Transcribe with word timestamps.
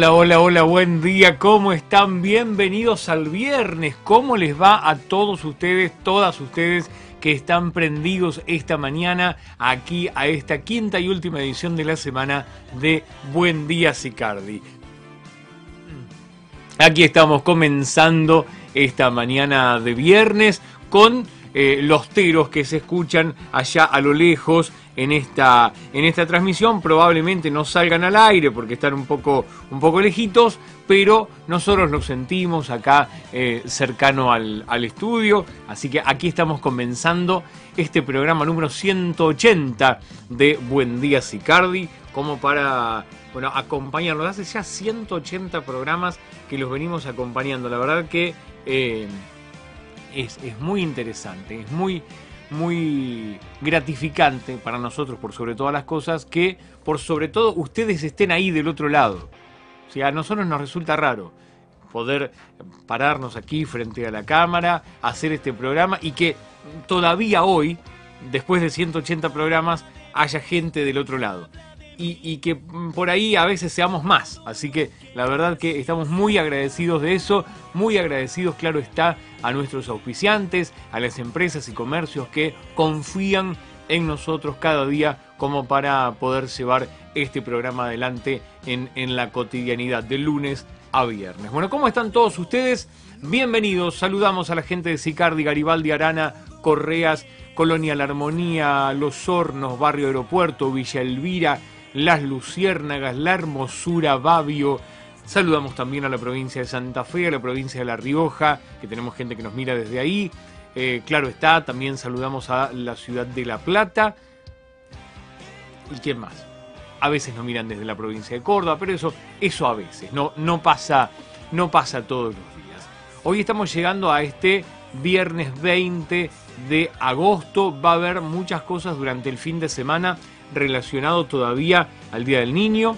Hola, 0.00 0.12
hola, 0.14 0.40
hola, 0.40 0.62
buen 0.62 1.02
día, 1.02 1.38
¿cómo 1.38 1.74
están? 1.74 2.22
Bienvenidos 2.22 3.10
al 3.10 3.28
viernes, 3.28 3.96
¿cómo 4.02 4.38
les 4.38 4.58
va 4.58 4.88
a 4.88 4.96
todos 4.96 5.44
ustedes, 5.44 5.92
todas 6.02 6.40
ustedes 6.40 6.90
que 7.20 7.32
están 7.32 7.70
prendidos 7.70 8.40
esta 8.46 8.78
mañana 8.78 9.36
aquí 9.58 10.08
a 10.14 10.26
esta 10.26 10.62
quinta 10.62 10.98
y 10.98 11.10
última 11.10 11.42
edición 11.42 11.76
de 11.76 11.84
la 11.84 11.96
semana 11.96 12.46
de 12.80 13.04
Buen 13.34 13.68
Día 13.68 13.92
Sicardi? 13.92 14.62
Aquí 16.78 17.04
estamos 17.04 17.42
comenzando 17.42 18.46
esta 18.72 19.10
mañana 19.10 19.80
de 19.80 19.92
viernes 19.92 20.62
con 20.88 21.26
eh, 21.52 21.80
los 21.82 22.08
teros 22.08 22.48
que 22.48 22.64
se 22.64 22.78
escuchan 22.78 23.34
allá 23.52 23.84
a 23.84 24.00
lo 24.00 24.14
lejos 24.14 24.72
en 24.96 25.12
esta, 25.12 25.72
en 25.92 26.04
esta 26.04 26.26
transmisión. 26.26 26.80
Probablemente 26.80 27.50
no 27.50 27.64
salgan 27.64 28.04
al 28.04 28.16
aire 28.16 28.50
porque 28.50 28.74
están 28.74 28.94
un 28.94 29.06
poco, 29.06 29.44
un 29.70 29.80
poco 29.80 30.00
lejitos, 30.00 30.58
pero 30.86 31.28
nosotros 31.46 31.90
los 31.90 32.06
sentimos 32.06 32.70
acá 32.70 33.08
eh, 33.32 33.62
cercano 33.66 34.32
al, 34.32 34.64
al, 34.66 34.84
estudio. 34.84 35.44
Así 35.68 35.88
que 35.88 36.02
aquí 36.04 36.28
estamos 36.28 36.60
comenzando 36.60 37.42
este 37.76 38.02
programa 38.02 38.44
número 38.44 38.68
180 38.68 40.00
de 40.28 40.58
Buen 40.68 41.00
Día 41.00 41.22
Sicardi, 41.22 41.88
como 42.12 42.38
para 42.38 43.04
bueno, 43.32 43.50
acompañarnos. 43.54 44.26
Hace 44.26 44.44
ya 44.44 44.62
180 44.62 45.62
programas 45.62 46.18
que 46.48 46.58
los 46.58 46.70
venimos 46.70 47.06
acompañando. 47.06 47.68
La 47.68 47.78
verdad 47.78 48.06
que 48.06 48.34
eh, 48.66 49.06
es, 50.14 50.38
es 50.42 50.58
muy 50.60 50.82
interesante, 50.82 51.60
es 51.60 51.70
muy 51.70 52.02
muy 52.50 53.38
gratificante 53.60 54.56
para 54.56 54.78
nosotros, 54.78 55.18
por 55.18 55.32
sobre 55.32 55.54
todas 55.54 55.72
las 55.72 55.84
cosas, 55.84 56.24
que 56.24 56.58
por 56.84 56.98
sobre 56.98 57.28
todo 57.28 57.54
ustedes 57.54 58.02
estén 58.02 58.32
ahí 58.32 58.50
del 58.50 58.68
otro 58.68 58.88
lado. 58.88 59.28
O 59.88 59.92
sea, 59.92 60.08
a 60.08 60.12
nosotros 60.12 60.46
nos 60.46 60.60
resulta 60.60 60.96
raro 60.96 61.32
poder 61.90 62.32
pararnos 62.86 63.36
aquí 63.36 63.64
frente 63.64 64.06
a 64.06 64.10
la 64.10 64.24
cámara, 64.24 64.82
hacer 65.02 65.32
este 65.32 65.52
programa 65.52 65.98
y 66.00 66.12
que 66.12 66.36
todavía 66.86 67.42
hoy, 67.42 67.78
después 68.30 68.62
de 68.62 68.70
180 68.70 69.32
programas, 69.32 69.84
haya 70.12 70.40
gente 70.40 70.84
del 70.84 70.98
otro 70.98 71.18
lado. 71.18 71.48
Y, 72.02 72.38
que 72.38 72.56
por 72.56 73.10
ahí 73.10 73.36
a 73.36 73.44
veces 73.44 73.74
seamos 73.74 74.04
más. 74.04 74.40
Así 74.46 74.70
que 74.70 74.90
la 75.14 75.26
verdad 75.26 75.58
que 75.58 75.78
estamos 75.78 76.08
muy 76.08 76.38
agradecidos 76.38 77.02
de 77.02 77.14
eso, 77.14 77.44
muy 77.74 77.98
agradecidos, 77.98 78.54
claro 78.54 78.78
está, 78.78 79.18
a 79.42 79.52
nuestros 79.52 79.88
auspiciantes, 79.90 80.72
a 80.92 81.00
las 81.00 81.18
empresas 81.18 81.68
y 81.68 81.72
comercios 81.72 82.28
que 82.28 82.54
confían 82.74 83.56
en 83.90 84.06
nosotros 84.06 84.56
cada 84.58 84.86
día 84.86 85.18
como 85.36 85.66
para 85.66 86.10
poder 86.12 86.46
llevar 86.46 86.88
este 87.14 87.42
programa 87.42 87.86
adelante 87.86 88.40
en, 88.64 88.88
en 88.94 89.14
la 89.14 89.30
cotidianidad 89.30 90.02
de 90.02 90.18
lunes 90.18 90.66
a 90.92 91.04
viernes. 91.04 91.50
Bueno, 91.50 91.68
¿cómo 91.68 91.86
están 91.86 92.12
todos 92.12 92.38
ustedes? 92.38 92.88
Bienvenidos, 93.20 93.96
saludamos 93.96 94.48
a 94.48 94.54
la 94.54 94.62
gente 94.62 94.88
de 94.88 94.98
Sicardi, 94.98 95.44
Garibaldi, 95.44 95.90
Arana, 95.90 96.34
Correas, 96.62 97.26
Colonia 97.54 97.94
La 97.94 98.04
Armonía, 98.04 98.92
Los 98.94 99.28
Hornos, 99.28 99.78
Barrio 99.78 100.06
Aeropuerto, 100.06 100.72
Villa 100.72 101.02
Elvira, 101.02 101.58
Las 101.94 102.22
Luciérnagas, 102.22 103.16
La 103.16 103.34
Hermosura, 103.34 104.16
Babio, 104.16 104.80
Saludamos 105.30 105.76
también 105.76 106.04
a 106.04 106.08
la 106.08 106.18
provincia 106.18 106.60
de 106.60 106.66
Santa 106.66 107.04
Fe, 107.04 107.28
a 107.28 107.30
la 107.30 107.40
provincia 107.40 107.78
de 107.78 107.84
La 107.84 107.96
Rioja, 107.96 108.58
que 108.80 108.88
tenemos 108.88 109.14
gente 109.14 109.36
que 109.36 109.44
nos 109.44 109.54
mira 109.54 109.76
desde 109.76 110.00
ahí. 110.00 110.28
Eh, 110.74 111.02
claro 111.06 111.28
está, 111.28 111.64
también 111.64 111.96
saludamos 111.98 112.50
a 112.50 112.72
la 112.72 112.96
ciudad 112.96 113.26
de 113.26 113.44
La 113.44 113.58
Plata. 113.58 114.16
¿Y 115.94 116.00
quién 116.00 116.18
más? 116.18 116.34
A 116.98 117.08
veces 117.08 117.32
nos 117.32 117.44
miran 117.44 117.68
desde 117.68 117.84
la 117.84 117.94
provincia 117.94 118.36
de 118.36 118.42
Córdoba, 118.42 118.76
pero 118.76 118.92
eso, 118.92 119.14
eso 119.40 119.68
a 119.68 119.74
veces, 119.74 120.12
no, 120.12 120.32
no, 120.34 120.60
pasa, 120.60 121.10
no 121.52 121.70
pasa 121.70 122.02
todos 122.02 122.34
los 122.34 122.64
días. 122.64 122.88
Hoy 123.22 123.38
estamos 123.38 123.72
llegando 123.72 124.10
a 124.10 124.22
este 124.22 124.64
viernes 125.00 125.62
20 125.62 126.28
de 126.68 126.90
agosto. 126.98 127.80
Va 127.80 127.92
a 127.92 127.94
haber 127.94 128.20
muchas 128.20 128.62
cosas 128.62 128.96
durante 128.96 129.28
el 129.28 129.38
fin 129.38 129.60
de 129.60 129.68
semana 129.68 130.18
relacionado 130.54 131.26
todavía 131.26 131.88
al 132.12 132.24
Día 132.24 132.40
del 132.40 132.54
Niño 132.54 132.96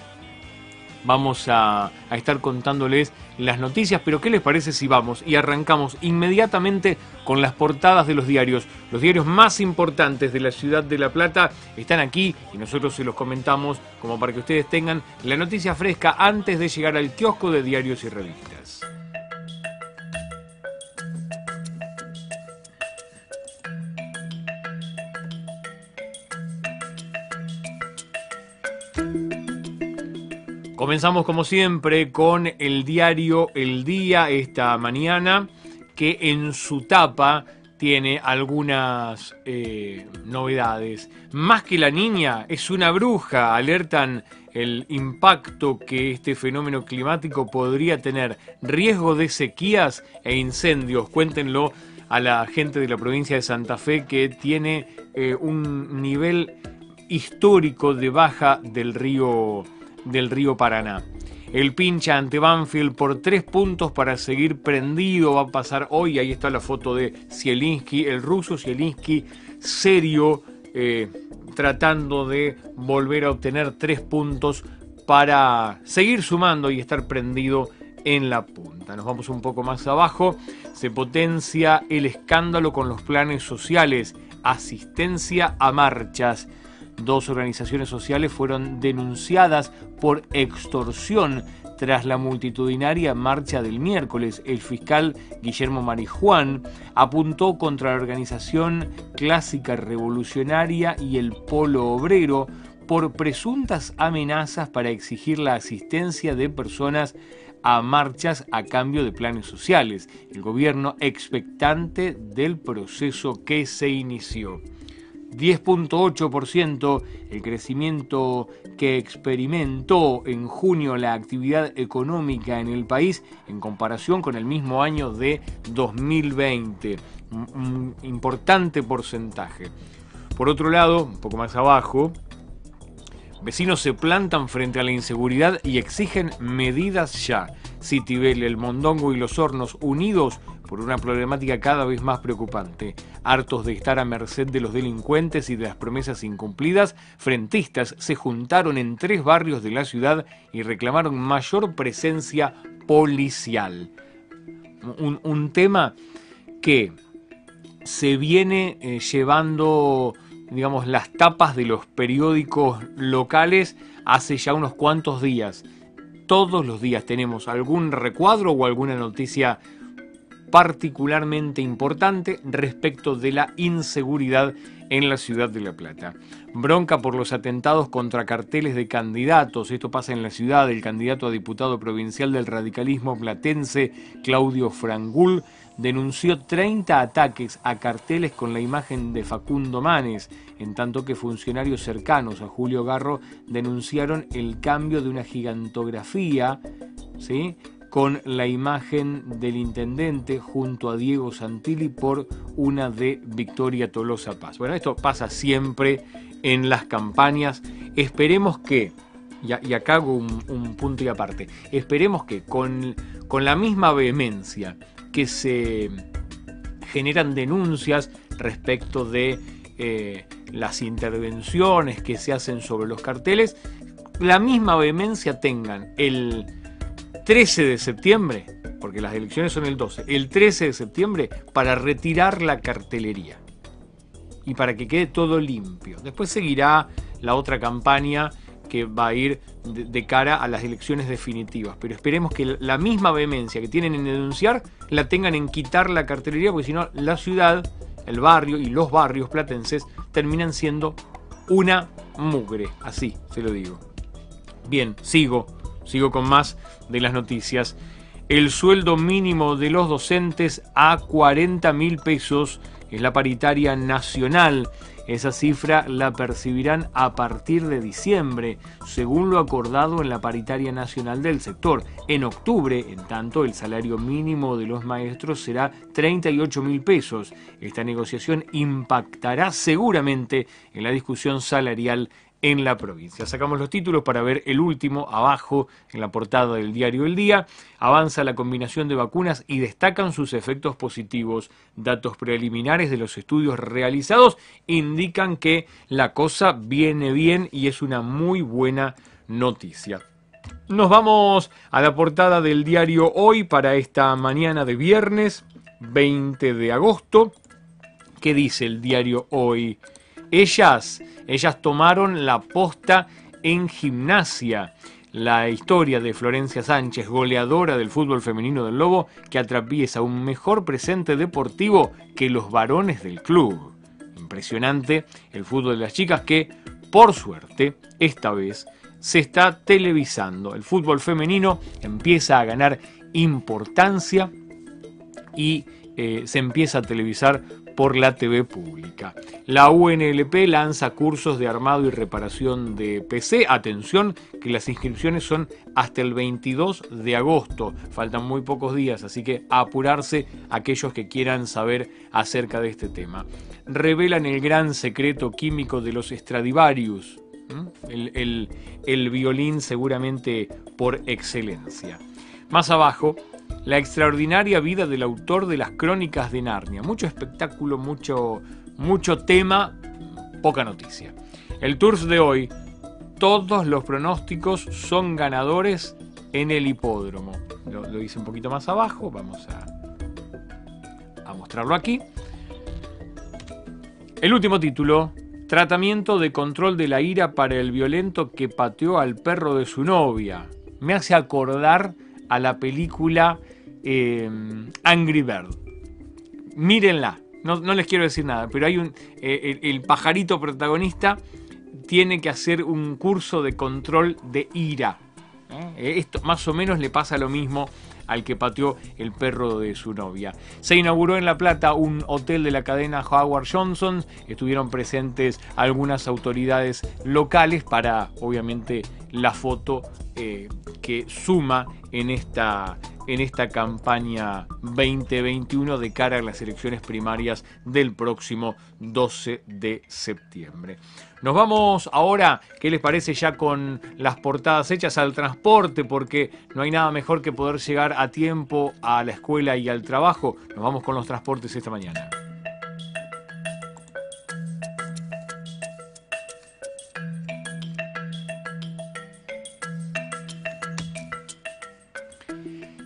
vamos 1.05 1.47
a, 1.47 1.91
a, 2.09 2.17
estar 2.17 2.39
contándoles 2.39 3.11
las 3.37 3.59
noticias, 3.59 4.01
pero 4.03 4.21
¿qué 4.21 4.29
les 4.29 4.41
parece 4.41 4.71
si 4.71 4.87
vamos 4.87 5.23
y 5.25 5.35
arrancamos 5.35 5.97
inmediatamente 6.01 6.97
con 7.23 7.41
las 7.41 7.53
portadas 7.53 8.07
de 8.07 8.13
los 8.13 8.27
diarios? 8.27 8.65
Los 8.91 9.01
diarios 9.01 9.25
más 9.25 9.59
importantes 9.59 10.31
de 10.33 10.39
la 10.39 10.51
ciudad 10.51 10.83
de 10.83 10.97
La 10.97 11.11
Plata 11.11 11.51
están 11.75 11.99
aquí 11.99 12.35
y 12.53 12.57
nosotros 12.57 12.95
se 12.95 13.03
los 13.03 13.15
comentamos 13.15 13.79
como 14.01 14.19
para 14.19 14.33
que 14.33 14.39
ustedes 14.39 14.69
tengan 14.69 15.03
la 15.23 15.37
noticia 15.37 15.75
fresca 15.75 16.15
antes 16.17 16.59
de 16.59 16.69
llegar 16.69 16.97
al 16.97 17.11
kiosco 17.11 17.51
de 17.51 17.63
diarios 17.63 18.03
y 18.03 18.09
revistas. 18.09 18.81
Comenzamos 30.83 31.23
como 31.23 31.45
siempre 31.45 32.11
con 32.11 32.45
el 32.59 32.83
diario 32.83 33.47
El 33.55 33.85
Día 33.85 34.29
esta 34.29 34.77
mañana, 34.77 35.47
que 35.95 36.17
en 36.19 36.51
su 36.51 36.81
tapa 36.81 37.45
tiene 37.77 38.19
algunas 38.21 39.33
eh, 39.45 40.05
novedades. 40.25 41.09
Más 41.31 41.63
que 41.63 41.77
la 41.77 41.89
niña, 41.89 42.45
es 42.49 42.69
una 42.69 42.91
bruja, 42.91 43.55
alertan 43.55 44.25
el 44.51 44.85
impacto 44.89 45.79
que 45.79 46.11
este 46.11 46.35
fenómeno 46.35 46.83
climático 46.83 47.49
podría 47.49 48.01
tener, 48.01 48.37
riesgo 48.61 49.15
de 49.15 49.29
sequías 49.29 50.03
e 50.25 50.35
incendios. 50.35 51.09
Cuéntenlo 51.09 51.71
a 52.09 52.19
la 52.19 52.45
gente 52.45 52.81
de 52.81 52.89
la 52.89 52.97
provincia 52.97 53.37
de 53.37 53.41
Santa 53.41 53.77
Fe 53.77 54.05
que 54.05 54.27
tiene 54.27 54.85
eh, 55.13 55.33
un 55.33 56.01
nivel 56.01 56.57
histórico 57.07 57.93
de 57.93 58.09
baja 58.09 58.59
del 58.61 58.93
río 58.93 59.63
del 60.05 60.29
río 60.29 60.57
Paraná. 60.57 61.03
El 61.53 61.75
pincha 61.75 62.17
ante 62.17 62.39
Banfield 62.39 62.95
por 62.95 63.21
tres 63.21 63.43
puntos 63.43 63.91
para 63.91 64.17
seguir 64.17 64.61
prendido. 64.61 65.35
Va 65.35 65.41
a 65.41 65.47
pasar 65.47 65.87
hoy. 65.91 66.17
Ahí 66.17 66.31
está 66.31 66.49
la 66.49 66.59
foto 66.59 66.95
de 66.95 67.13
Zielinski, 67.31 68.05
el 68.05 68.23
ruso 68.23 68.57
Zielinski, 68.57 69.23
serio, 69.59 70.41
eh, 70.73 71.09
tratando 71.55 72.27
de 72.27 72.57
volver 72.75 73.25
a 73.25 73.31
obtener 73.31 73.73
tres 73.73 74.01
puntos 74.01 74.63
para 75.05 75.79
seguir 75.83 76.23
sumando 76.23 76.71
y 76.71 76.79
estar 76.79 77.07
prendido 77.07 77.69
en 78.03 78.31
la 78.31 78.47
punta. 78.47 78.95
Nos 78.95 79.05
vamos 79.05 79.29
un 79.29 79.41
poco 79.41 79.61
más 79.61 79.85
abajo. 79.85 80.35
Se 80.73 80.89
potencia 80.89 81.83
el 81.87 82.07
escándalo 82.07 82.73
con 82.73 82.89
los 82.89 83.03
planes 83.03 83.43
sociales. 83.43 84.15
Asistencia 84.41 85.55
a 85.59 85.71
marchas. 85.71 86.47
Dos 86.97 87.29
organizaciones 87.29 87.89
sociales 87.89 88.31
fueron 88.31 88.79
denunciadas 88.79 89.71
por 89.99 90.23
extorsión 90.31 91.43
tras 91.77 92.05
la 92.05 92.17
multitudinaria 92.17 93.13
marcha 93.13 93.61
del 93.61 93.79
miércoles. 93.79 94.41
El 94.45 94.59
fiscal 94.59 95.15
Guillermo 95.41 95.81
Marijuán 95.81 96.63
apuntó 96.95 97.57
contra 97.57 97.91
la 97.91 98.01
organización 98.01 98.89
clásica 99.15 99.75
revolucionaria 99.75 100.95
y 100.99 101.17
el 101.17 101.33
polo 101.33 101.87
obrero 101.87 102.47
por 102.87 103.13
presuntas 103.13 103.93
amenazas 103.97 104.69
para 104.69 104.89
exigir 104.89 105.39
la 105.39 105.55
asistencia 105.55 106.35
de 106.35 106.49
personas 106.49 107.15
a 107.63 107.81
marchas 107.81 108.45
a 108.51 108.63
cambio 108.63 109.03
de 109.03 109.11
planes 109.11 109.45
sociales. 109.45 110.09
El 110.31 110.41
gobierno 110.41 110.95
expectante 110.99 112.13
del 112.13 112.59
proceso 112.59 113.43
que 113.45 113.65
se 113.65 113.89
inició. 113.89 114.61
10.8% 115.35 117.03
el 117.29 117.41
crecimiento 117.41 118.47
que 118.77 118.97
experimentó 118.97 120.23
en 120.25 120.47
junio 120.47 120.97
la 120.97 121.13
actividad 121.13 121.71
económica 121.77 122.59
en 122.59 122.67
el 122.67 122.85
país 122.85 123.23
en 123.47 123.59
comparación 123.59 124.21
con 124.21 124.35
el 124.35 124.45
mismo 124.45 124.83
año 124.83 125.11
de 125.11 125.41
2020. 125.71 126.97
Un 127.31 127.95
importante 128.03 128.83
porcentaje. 128.83 129.65
Por 130.35 130.49
otro 130.49 130.69
lado, 130.69 131.03
un 131.03 131.17
poco 131.17 131.37
más 131.37 131.55
abajo, 131.55 132.11
vecinos 133.43 133.81
se 133.81 133.93
plantan 133.93 134.49
frente 134.49 134.79
a 134.79 134.83
la 134.83 134.91
inseguridad 134.91 135.59
y 135.63 135.77
exigen 135.77 136.31
medidas 136.39 137.27
ya. 137.27 137.47
Citibel, 137.83 138.43
el 138.43 138.57
Mondongo 138.57 139.13
y 139.13 139.17
los 139.17 139.37
Hornos 139.37 139.77
unidos 139.81 140.39
por 140.67 140.79
una 140.79 140.97
problemática 140.97 141.59
cada 141.59 141.85
vez 141.85 142.01
más 142.01 142.19
preocupante. 142.19 142.95
Hartos 143.23 143.65
de 143.65 143.73
estar 143.73 143.99
a 143.99 144.05
merced 144.05 144.47
de 144.47 144.61
los 144.61 144.73
delincuentes 144.73 145.49
y 145.49 145.55
de 145.55 145.65
las 145.65 145.75
promesas 145.75 146.23
incumplidas, 146.23 146.95
frentistas 147.17 147.95
se 147.99 148.15
juntaron 148.15 148.77
en 148.77 148.95
tres 148.95 149.23
barrios 149.23 149.61
de 149.61 149.71
la 149.71 149.85
ciudad 149.85 150.25
y 150.51 150.63
reclamaron 150.63 151.17
mayor 151.17 151.75
presencia 151.75 152.55
policial. 152.87 153.91
Un, 154.97 155.51
tema 155.51 155.95
que 156.61 156.91
se 157.83 158.17
viene 158.17 158.77
eh, 158.81 158.99
llevando, 158.99 160.13
digamos, 160.51 160.87
las 160.87 161.11
tapas 161.13 161.55
de 161.55 161.65
los 161.65 161.85
periódicos 161.85 162.83
locales 162.97 163.77
hace 164.05 164.35
ya 164.37 164.53
unos 164.53 164.73
cuantos 164.73 165.21
días 165.21 165.63
todos 166.25 166.65
los 166.65 166.81
días 166.81 167.05
tenemos 167.05 167.47
algún 167.47 167.91
recuadro 167.91 168.51
o 168.51 168.65
alguna 168.65 168.95
noticia 168.95 169.59
particularmente 170.53 171.63
importante 171.63 172.39
respecto 172.43 173.15
de 173.15 173.31
la 173.31 173.53
inseguridad 173.57 174.53
en 174.91 175.09
la 175.09 175.17
ciudad 175.17 175.49
de 175.49 175.61
La 175.61 175.73
Plata. 175.73 176.13
Bronca 176.53 176.99
por 176.99 177.15
los 177.15 177.33
atentados 177.33 177.89
contra 177.89 178.27
carteles 178.27 178.75
de 178.75 178.87
candidatos. 178.87 179.71
Esto 179.71 179.89
pasa 179.89 180.13
en 180.13 180.21
la 180.21 180.29
ciudad. 180.29 180.69
El 180.69 180.81
candidato 180.81 181.25
a 181.25 181.31
diputado 181.31 181.79
provincial 181.79 182.31
del 182.31 182.45
radicalismo 182.45 183.17
platense, 183.17 183.91
Claudio 184.23 184.69
Frangul, 184.69 185.43
denunció 185.77 186.39
30 186.39 186.99
ataques 186.99 187.59
a 187.63 187.79
carteles 187.79 188.31
con 188.31 188.53
la 188.53 188.59
imagen 188.59 189.13
de 189.13 189.23
Facundo 189.23 189.81
Manes, 189.81 190.29
en 190.59 190.75
tanto 190.75 191.03
que 191.03 191.15
funcionarios 191.15 191.81
cercanos 191.83 192.41
a 192.41 192.47
Julio 192.47 192.83
Garro 192.83 193.19
denunciaron 193.47 194.27
el 194.33 194.59
cambio 194.59 195.01
de 195.01 195.09
una 195.09 195.23
gigantografía 195.23 196.59
¿sí? 197.17 197.55
con 197.89 198.21
la 198.25 198.47
imagen 198.47 199.39
del 199.39 199.55
intendente 199.55 200.39
junto 200.39 200.89
a 200.89 200.97
Diego 200.97 201.31
Santilli 201.31 201.89
por 201.89 202.27
una 202.55 202.89
de 202.89 203.19
Victoria 203.23 203.91
Tolosa 203.91 204.39
Paz. 204.39 204.57
Bueno, 204.57 204.73
esto 204.73 204.95
pasa 204.95 205.29
siempre 205.29 206.03
en 206.41 206.69
las 206.69 206.85
campañas. 206.85 207.61
Esperemos 207.95 208.57
que, 208.57 208.93
y, 209.43 209.73
acá 209.73 209.95
hago 209.95 210.15
un, 210.15 210.75
punto 210.75 211.03
y 211.03 211.07
aparte, 211.07 211.47
esperemos 211.71 212.25
que 212.25 212.41
con, 212.43 212.95
con 213.27 213.45
la 213.45 213.55
misma 213.55 213.93
vehemencia 213.93 214.75
que 215.13 215.27
se 215.27 215.89
generan 216.91 217.33
denuncias 217.33 218.09
respecto 218.37 219.05
de 219.05 219.39
eh, 219.77 220.25
las 220.51 220.81
intervenciones 220.81 222.03
que 222.03 222.17
se 222.17 222.33
hacen 222.33 222.61
sobre 222.61 222.87
los 222.87 223.01
carteles, 223.01 223.55
la 224.19 224.39
misma 224.39 224.75
vehemencia 224.75 225.39
tengan 225.39 225.93
el 225.97 226.45
13 227.25 227.63
de 227.63 227.77
septiembre, 227.77 228.45
porque 228.81 229.01
las 229.01 229.13
elecciones 229.13 229.53
son 229.53 229.65
el 229.65 229.77
12, 229.77 230.03
el 230.07 230.29
13 230.29 230.65
de 230.65 230.73
septiembre 230.73 231.29
para 231.53 231.75
retirar 231.75 232.41
la 232.41 232.59
cartelería 232.59 233.37
y 234.45 234.55
para 234.55 234.75
que 234.75 234.87
quede 234.87 235.07
todo 235.07 235.39
limpio. 235.39 235.97
Después 236.03 236.29
seguirá 236.29 236.89
la 237.21 237.35
otra 237.35 237.59
campaña 237.59 238.29
que 238.73 238.85
va 238.85 239.09
a 239.09 239.13
ir 239.13 239.39
de, 239.65 240.05
cara 240.07 240.37
a 240.37 240.47
las 240.47 240.63
elecciones 240.63 241.07
definitivas. 241.07 241.77
Pero 241.79 241.93
esperemos 241.93 242.33
que 242.33 242.57
la 242.59 242.79
misma 242.79 243.11
vehemencia 243.11 243.61
que 243.61 243.67
tienen 243.67 243.93
en 243.93 244.05
denunciar 244.05 244.63
la 244.89 245.07
tengan 245.07 245.35
en 245.35 245.47
quitar 245.47 245.91
la 245.91 246.07
cartelería, 246.07 246.51
porque 246.51 246.65
si 246.65 246.73
no, 246.73 246.89
la 246.95 247.15
ciudad, 247.15 247.71
el 248.07 248.19
barrio 248.19 248.57
y 248.57 248.65
los 248.65 248.89
barrios 248.89 249.29
platenses 249.29 249.85
terminan 250.11 250.53
siendo 250.53 250.95
una 251.49 251.87
mugre. 252.17 252.67
Así 252.81 253.15
se 253.31 253.43
lo 253.43 253.51
digo. 253.51 253.79
Bien, 254.67 254.95
sigo, 255.03 255.45
sigo 255.85 256.09
con 256.09 256.27
más 256.27 256.57
de 256.89 256.99
las 256.99 257.13
noticias. 257.13 257.77
El 258.27 258.49
sueldo 258.49 258.97
mínimo 258.97 259.55
de 259.55 259.69
los 259.69 259.87
docentes 259.87 260.63
a 260.73 260.97
40 260.97 261.71
mil 261.73 261.97
pesos 261.97 262.59
es 262.89 263.01
la 263.01 263.13
paritaria 263.13 263.75
nacional 263.75 264.67
esa 265.07 265.31
cifra 265.31 265.85
la 265.87 266.13
percibirán 266.13 266.89
a 266.93 267.15
partir 267.15 267.67
de 267.67 267.81
diciembre, 267.81 268.57
según 268.85 269.29
lo 269.29 269.39
acordado 269.39 270.01
en 270.01 270.09
la 270.09 270.21
paritaria 270.21 270.71
nacional 270.71 271.21
del 271.21 271.41
sector. 271.41 271.83
En 272.07 272.23
octubre, 272.23 272.85
en 272.87 273.05
tanto, 273.07 273.43
el 273.43 273.53
salario 273.53 273.97
mínimo 273.97 274.55
de 274.57 274.65
los 274.65 274.85
maestros 274.85 275.41
será 275.41 275.71
38 275.93 276.61
mil 276.61 276.81
pesos. 276.81 277.33
Esta 277.59 277.83
negociación 277.83 278.45
impactará 278.51 279.51
seguramente 279.51 280.47
en 280.73 280.83
la 280.83 280.91
discusión 280.91 281.41
salarial 281.41 282.09
en 282.43 282.65
la 282.65 282.77
provincia. 282.77 283.25
Sacamos 283.25 283.57
los 283.57 283.69
títulos 283.69 284.03
para 284.03 284.21
ver 284.21 284.43
el 284.45 284.59
último 284.59 285.07
abajo 285.09 285.69
en 285.91 286.01
la 286.01 286.11
portada 286.11 286.55
del 286.55 286.73
diario 286.73 287.05
El 287.05 287.15
Día. 287.15 287.47
Avanza 287.79 288.25
la 288.25 288.35
combinación 288.35 288.89
de 288.89 288.95
vacunas 288.95 289.45
y 289.47 289.59
destacan 289.59 290.11
sus 290.11 290.33
efectos 290.33 290.75
positivos. 290.75 291.49
Datos 291.77 292.17
preliminares 292.17 292.91
de 292.91 292.97
los 292.97 293.17
estudios 293.17 293.57
realizados 293.57 294.37
indican 294.67 295.37
que 295.37 295.67
la 295.87 296.13
cosa 296.13 296.51
viene 296.51 297.13
bien 297.13 297.47
y 297.51 297.67
es 297.67 297.81
una 297.81 298.01
muy 298.01 298.41
buena 298.41 298.95
noticia. 299.29 300.01
Nos 300.67 300.89
vamos 300.89 301.49
a 301.71 301.81
la 301.81 301.95
portada 301.95 302.41
del 302.41 302.65
diario 302.65 303.09
Hoy 303.13 303.45
para 303.45 303.75
esta 303.75 304.13
mañana 304.17 304.65
de 304.65 304.75
viernes 304.75 305.45
20 305.79 306.53
de 306.53 306.73
agosto. 306.73 307.31
¿Qué 308.19 308.33
dice 308.33 308.65
el 308.65 308.81
diario 308.81 309.27
Hoy? 309.29 309.79
Ellas, 310.29 311.01
ellas 311.27 311.61
tomaron 311.61 312.25
la 312.25 312.41
posta 312.41 313.07
en 313.43 313.69
gimnasia. 313.69 314.73
La 315.11 315.47
historia 315.47 315.99
de 315.99 316.13
Florencia 316.13 316.63
Sánchez, 316.63 317.07
goleadora 317.07 317.77
del 317.77 317.91
fútbol 317.91 318.21
femenino 318.21 318.65
del 318.65 318.79
Lobo, 318.79 319.07
que 319.29 319.37
atraviesa 319.37 320.01
un 320.01 320.23
mejor 320.23 320.65
presente 320.65 321.15
deportivo 321.15 321.91
que 322.15 322.31
los 322.31 322.49
varones 322.49 323.03
del 323.03 323.21
club. 323.21 323.73
Impresionante 324.17 325.05
el 325.31 325.45
fútbol 325.45 325.77
de 325.77 325.83
las 325.83 325.93
chicas 325.93 326.21
que, 326.21 326.49
por 326.91 327.13
suerte, 327.13 327.75
esta 327.99 328.31
vez 328.31 328.65
se 328.99 329.19
está 329.19 329.59
televisando. 329.59 330.55
El 330.55 330.63
fútbol 330.63 330.99
femenino 330.99 331.59
empieza 331.81 332.39
a 332.39 332.45
ganar 332.45 332.79
importancia 333.13 334.31
y 335.35 335.65
eh, 335.95 336.23
se 336.25 336.39
empieza 336.39 336.79
a 336.79 336.81
televisar 336.81 337.43
por 337.75 337.95
la 337.95 338.15
TV 338.15 338.43
pública. 338.43 339.13
La 339.45 339.69
UNLP 339.69 340.47
lanza 340.47 340.91
cursos 340.91 341.39
de 341.39 341.47
armado 341.47 341.85
y 341.85 341.89
reparación 341.89 342.75
de 342.75 343.01
PC. 343.01 343.45
Atención, 343.49 344.15
que 344.41 344.49
las 344.49 344.69
inscripciones 344.69 345.23
son 345.23 345.47
hasta 345.75 346.01
el 346.01 346.13
22 346.13 346.83
de 346.91 347.15
agosto. 347.15 347.73
Faltan 347.91 348.25
muy 348.25 348.41
pocos 348.41 348.75
días, 348.75 349.03
así 349.03 349.23
que 349.23 349.43
apurarse 349.49 350.27
aquellos 350.49 350.93
que 350.93 351.07
quieran 351.07 351.47
saber 351.47 351.89
acerca 352.11 352.61
de 352.61 352.69
este 352.69 352.89
tema. 352.89 353.25
Revelan 353.65 354.25
el 354.25 354.41
gran 354.41 354.73
secreto 354.73 355.31
químico 355.31 355.81
de 355.81 355.93
los 355.93 356.09
Stradivarius. 356.09 357.19
El, 357.87 358.49
el 358.87 359.09
violín 359.09 359.61
seguramente 359.61 360.47
por 360.77 361.01
excelencia. 361.05 361.99
Más 362.49 362.69
abajo, 362.69 363.15
la 363.65 363.77
extraordinaria 363.77 364.59
vida 364.59 364.87
del 364.87 365.03
autor 365.03 365.47
de 365.47 365.57
las 365.57 365.71
crónicas 365.71 366.31
de 366.31 366.41
Narnia. 366.41 366.81
Mucho 366.81 367.07
espectáculo, 367.07 367.77
mucho, 367.77 368.41
mucho 368.77 369.19
tema, 369.19 369.77
poca 370.41 370.63
noticia. 370.63 371.13
El 371.61 371.77
Tours 371.77 372.05
de 372.07 372.19
hoy, 372.19 372.49
todos 373.19 373.65
los 373.65 373.83
pronósticos 373.83 374.61
son 374.61 375.15
ganadores 375.15 375.95
en 376.33 376.51
el 376.51 376.67
hipódromo. 376.67 377.31
Lo, 377.71 378.01
hice 378.01 378.19
un 378.19 378.25
poquito 378.25 378.49
más 378.49 378.67
abajo, 378.67 379.09
vamos 379.09 379.47
a, 379.47 379.65
a 381.25 381.33
mostrarlo 381.33 381.73
aquí. 381.73 382.01
El 384.21 384.33
último 384.33 384.59
título, 384.59 385.13
Tratamiento 385.47 386.17
de 386.19 386.31
control 386.31 386.77
de 386.77 386.87
la 386.87 387.01
ira 387.01 387.33
para 387.33 387.55
el 387.55 387.71
violento 387.71 388.31
que 388.31 388.49
pateó 388.49 388.97
al 388.97 389.15
perro 389.15 389.55
de 389.55 389.65
su 389.65 389.83
novia. 389.83 390.47
Me 390.79 390.93
hace 390.93 391.13
acordar 391.13 391.93
a 392.27 392.39
la 392.39 392.57
película 392.57 393.39
eh, 393.83 394.29
Angry 394.83 395.21
Bird. 395.21 395.55
Mírenla, 396.55 397.19
no, 397.43 397.59
les 397.73 397.87
quiero 397.87 398.05
decir 398.05 398.25
nada, 398.25 398.47
pero 398.47 398.65
hay 398.65 398.77
un. 398.77 398.93
Eh, 399.17 399.59
el, 399.63 399.81
pajarito 399.81 400.39
protagonista 400.39 401.17
tiene 401.87 402.21
que 402.21 402.29
hacer 402.29 402.63
un 402.63 402.95
curso 402.95 403.41
de 403.41 403.55
control 403.55 404.17
de 404.23 404.47
ira. 404.53 404.97
¿eh? 405.77 405.95
Esto 405.97 406.21
más 406.21 406.47
o 406.47 406.53
menos 406.53 406.79
le 406.79 406.89
pasa 406.89 407.17
lo 407.17 407.29
mismo 407.29 407.67
al 408.07 408.23
que 408.23 408.35
pateó 408.35 408.77
el 408.97 409.11
perro 409.11 409.59
de 409.59 409.75
su 409.75 409.93
novia. 409.93 410.33
Se 410.61 410.75
inauguró 410.75 411.17
en 411.17 411.25
La 411.25 411.37
Plata 411.37 411.73
un 411.73 412.03
hotel 412.07 412.43
de 412.43 412.51
la 412.51 412.63
cadena 412.63 413.01
Howard 413.01 413.47
Johnson. 413.51 414.05
Estuvieron 414.27 414.69
presentes 414.69 415.39
algunas 415.55 416.07
autoridades 416.07 416.81
locales 417.05 417.63
para, 417.63 418.09
obviamente, 418.21 418.83
la 419.13 419.31
foto 419.31 419.81
que 420.15 421.05
suma 421.07 421.65
en 421.91 422.09
esta 422.09 422.77
en 423.07 423.21
esta 423.21 423.49
campaña 423.49 424.47
2021 424.61 425.77
de 425.77 425.91
cara 425.91 426.17
a 426.17 426.21
las 426.21 426.41
elecciones 426.41 426.81
primarias 426.81 427.43
del 427.65 427.93
próximo 427.93 428.55
12 428.79 429.43
de 429.45 429.81
septiembre. 429.87 430.77
Nos 431.21 431.35
vamos 431.35 431.89
ahora, 431.91 432.41
¿qué 432.59 432.69
les 432.69 432.79
parece 432.79 433.13
ya 433.13 433.35
con 433.35 433.81
las 433.97 434.17
portadas 434.17 434.71
hechas 434.71 434.97
al 434.97 435.13
transporte? 435.13 435.85
Porque 435.85 436.31
no 436.55 436.63
hay 436.63 436.71
nada 436.71 436.91
mejor 436.91 437.21
que 437.21 437.31
poder 437.31 437.59
llegar 437.59 437.93
a 437.93 438.09
tiempo 438.09 438.73
a 438.81 439.03
la 439.03 439.11
escuela 439.11 439.57
y 439.57 439.69
al 439.69 439.83
trabajo. 439.83 440.37
Nos 440.49 440.63
vamos 440.63 440.83
con 440.83 440.95
los 440.95 441.05
transportes 441.05 441.55
esta 441.55 441.69
mañana. 441.69 442.09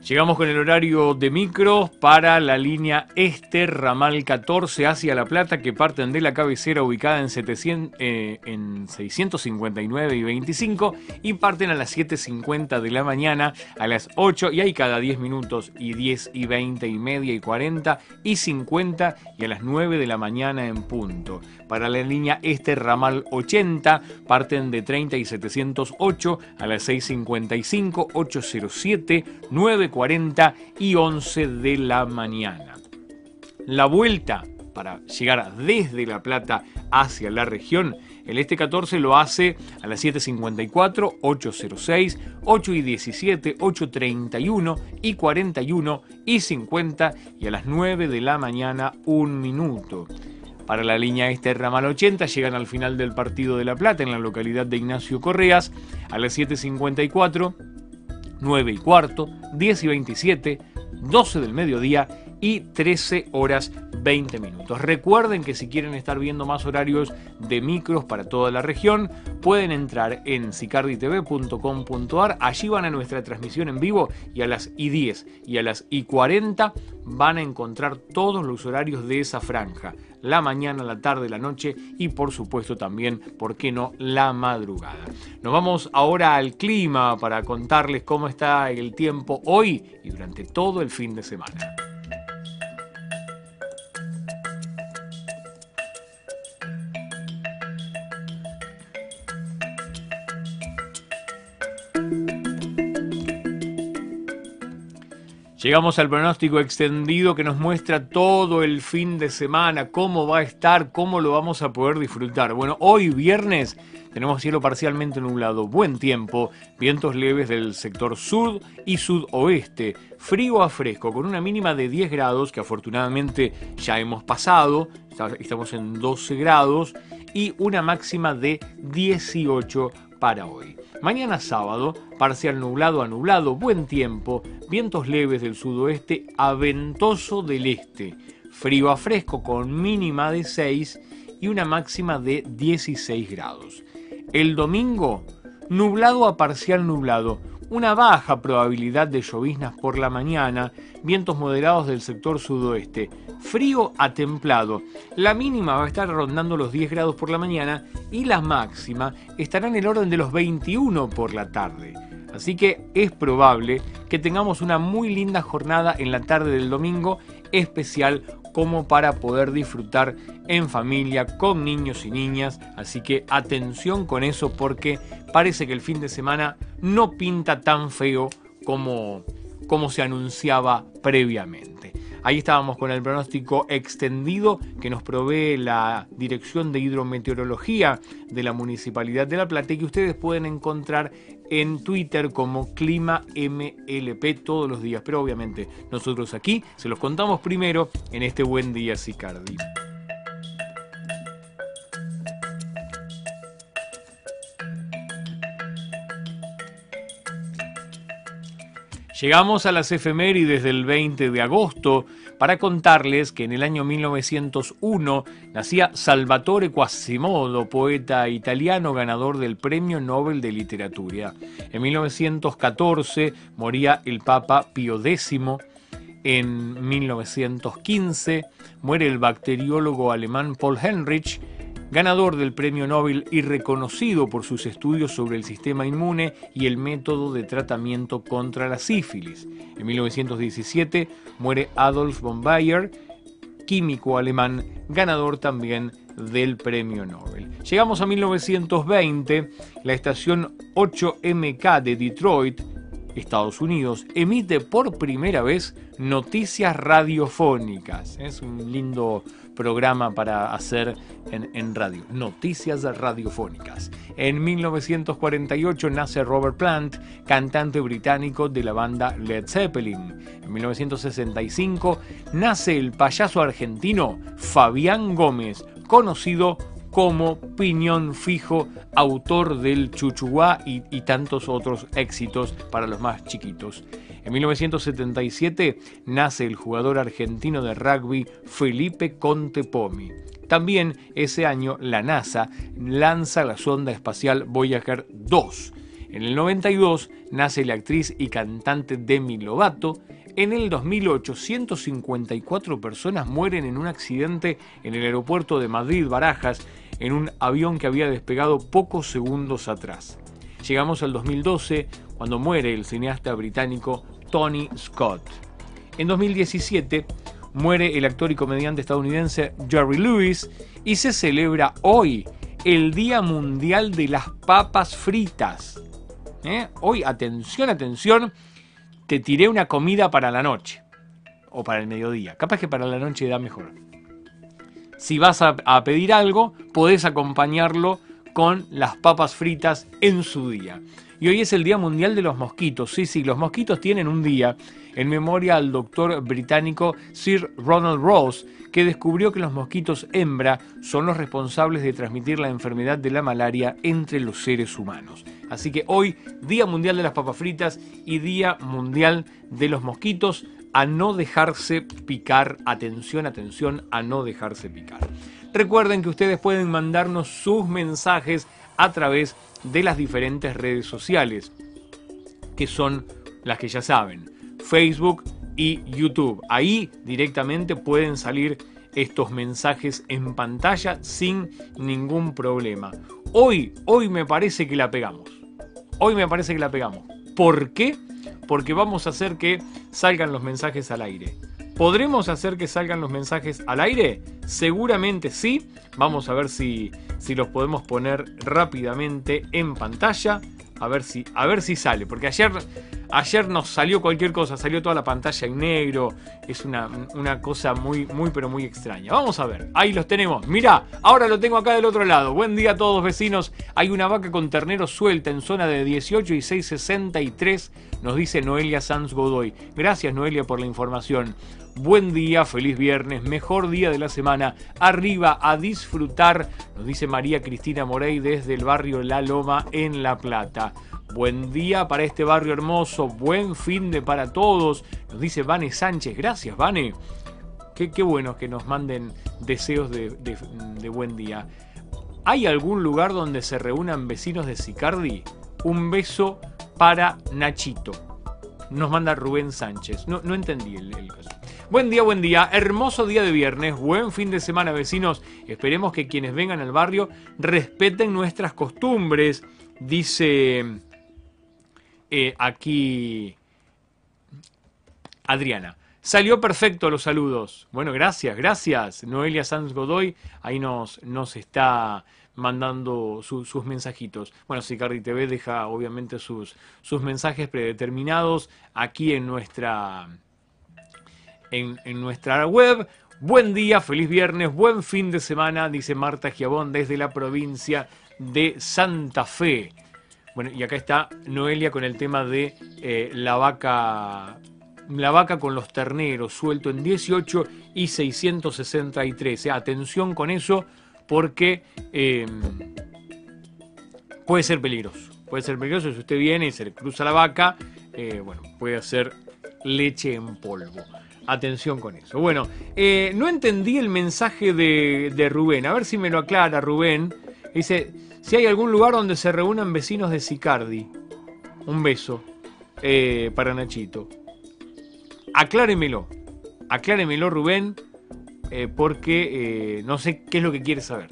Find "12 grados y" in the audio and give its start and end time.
125.95-127.53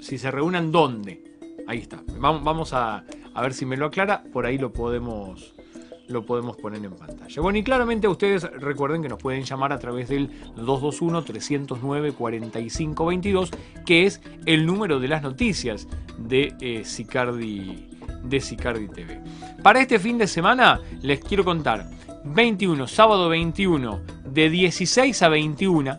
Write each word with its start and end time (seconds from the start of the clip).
Si 0.00 0.18
se 0.18 0.32
reúnan, 0.32 0.72
¿dónde? 0.72 1.22
Ahí 1.68 1.78
está. 1.78 2.02
Vamos, 2.18 2.42
vamos 2.42 2.72
a, 2.72 3.04
a 3.34 3.42
ver 3.42 3.54
si 3.54 3.64
me 3.64 3.76
lo 3.76 3.86
aclara, 3.86 4.24
por 4.32 4.44
ahí 4.44 4.58
lo 4.58 4.72
podemos 4.72 5.54
lo 6.08 6.24
podemos 6.24 6.56
poner 6.56 6.84
en 6.84 6.92
pantalla. 6.92 7.42
Bueno, 7.42 7.58
y 7.58 7.62
claramente 7.62 8.08
ustedes 8.08 8.42
recuerden 8.42 9.02
que 9.02 9.08
nos 9.08 9.20
pueden 9.20 9.44
llamar 9.44 9.72
a 9.72 9.78
través 9.78 10.08
del 10.08 10.30
221-309-4522, 10.56 13.50
que 13.84 14.06
es 14.06 14.20
el 14.46 14.64
número 14.66 14.98
de 15.00 15.08
las 15.08 15.22
noticias 15.22 15.86
de 16.18 16.54
eh, 16.60 16.84
Sicardi, 16.84 17.88
de 18.24 18.40
Sicardi 18.40 18.88
TV. 18.88 19.20
Para 19.62 19.80
este 19.80 19.98
fin 19.98 20.16
de 20.18 20.26
semana 20.26 20.80
les 21.02 21.20
quiero 21.20 21.44
contar 21.44 21.90
21, 22.24 22.86
sábado 22.86 23.28
21, 23.28 24.00
de 24.24 24.48
16 24.50 25.22
a 25.22 25.28
21. 25.28 25.98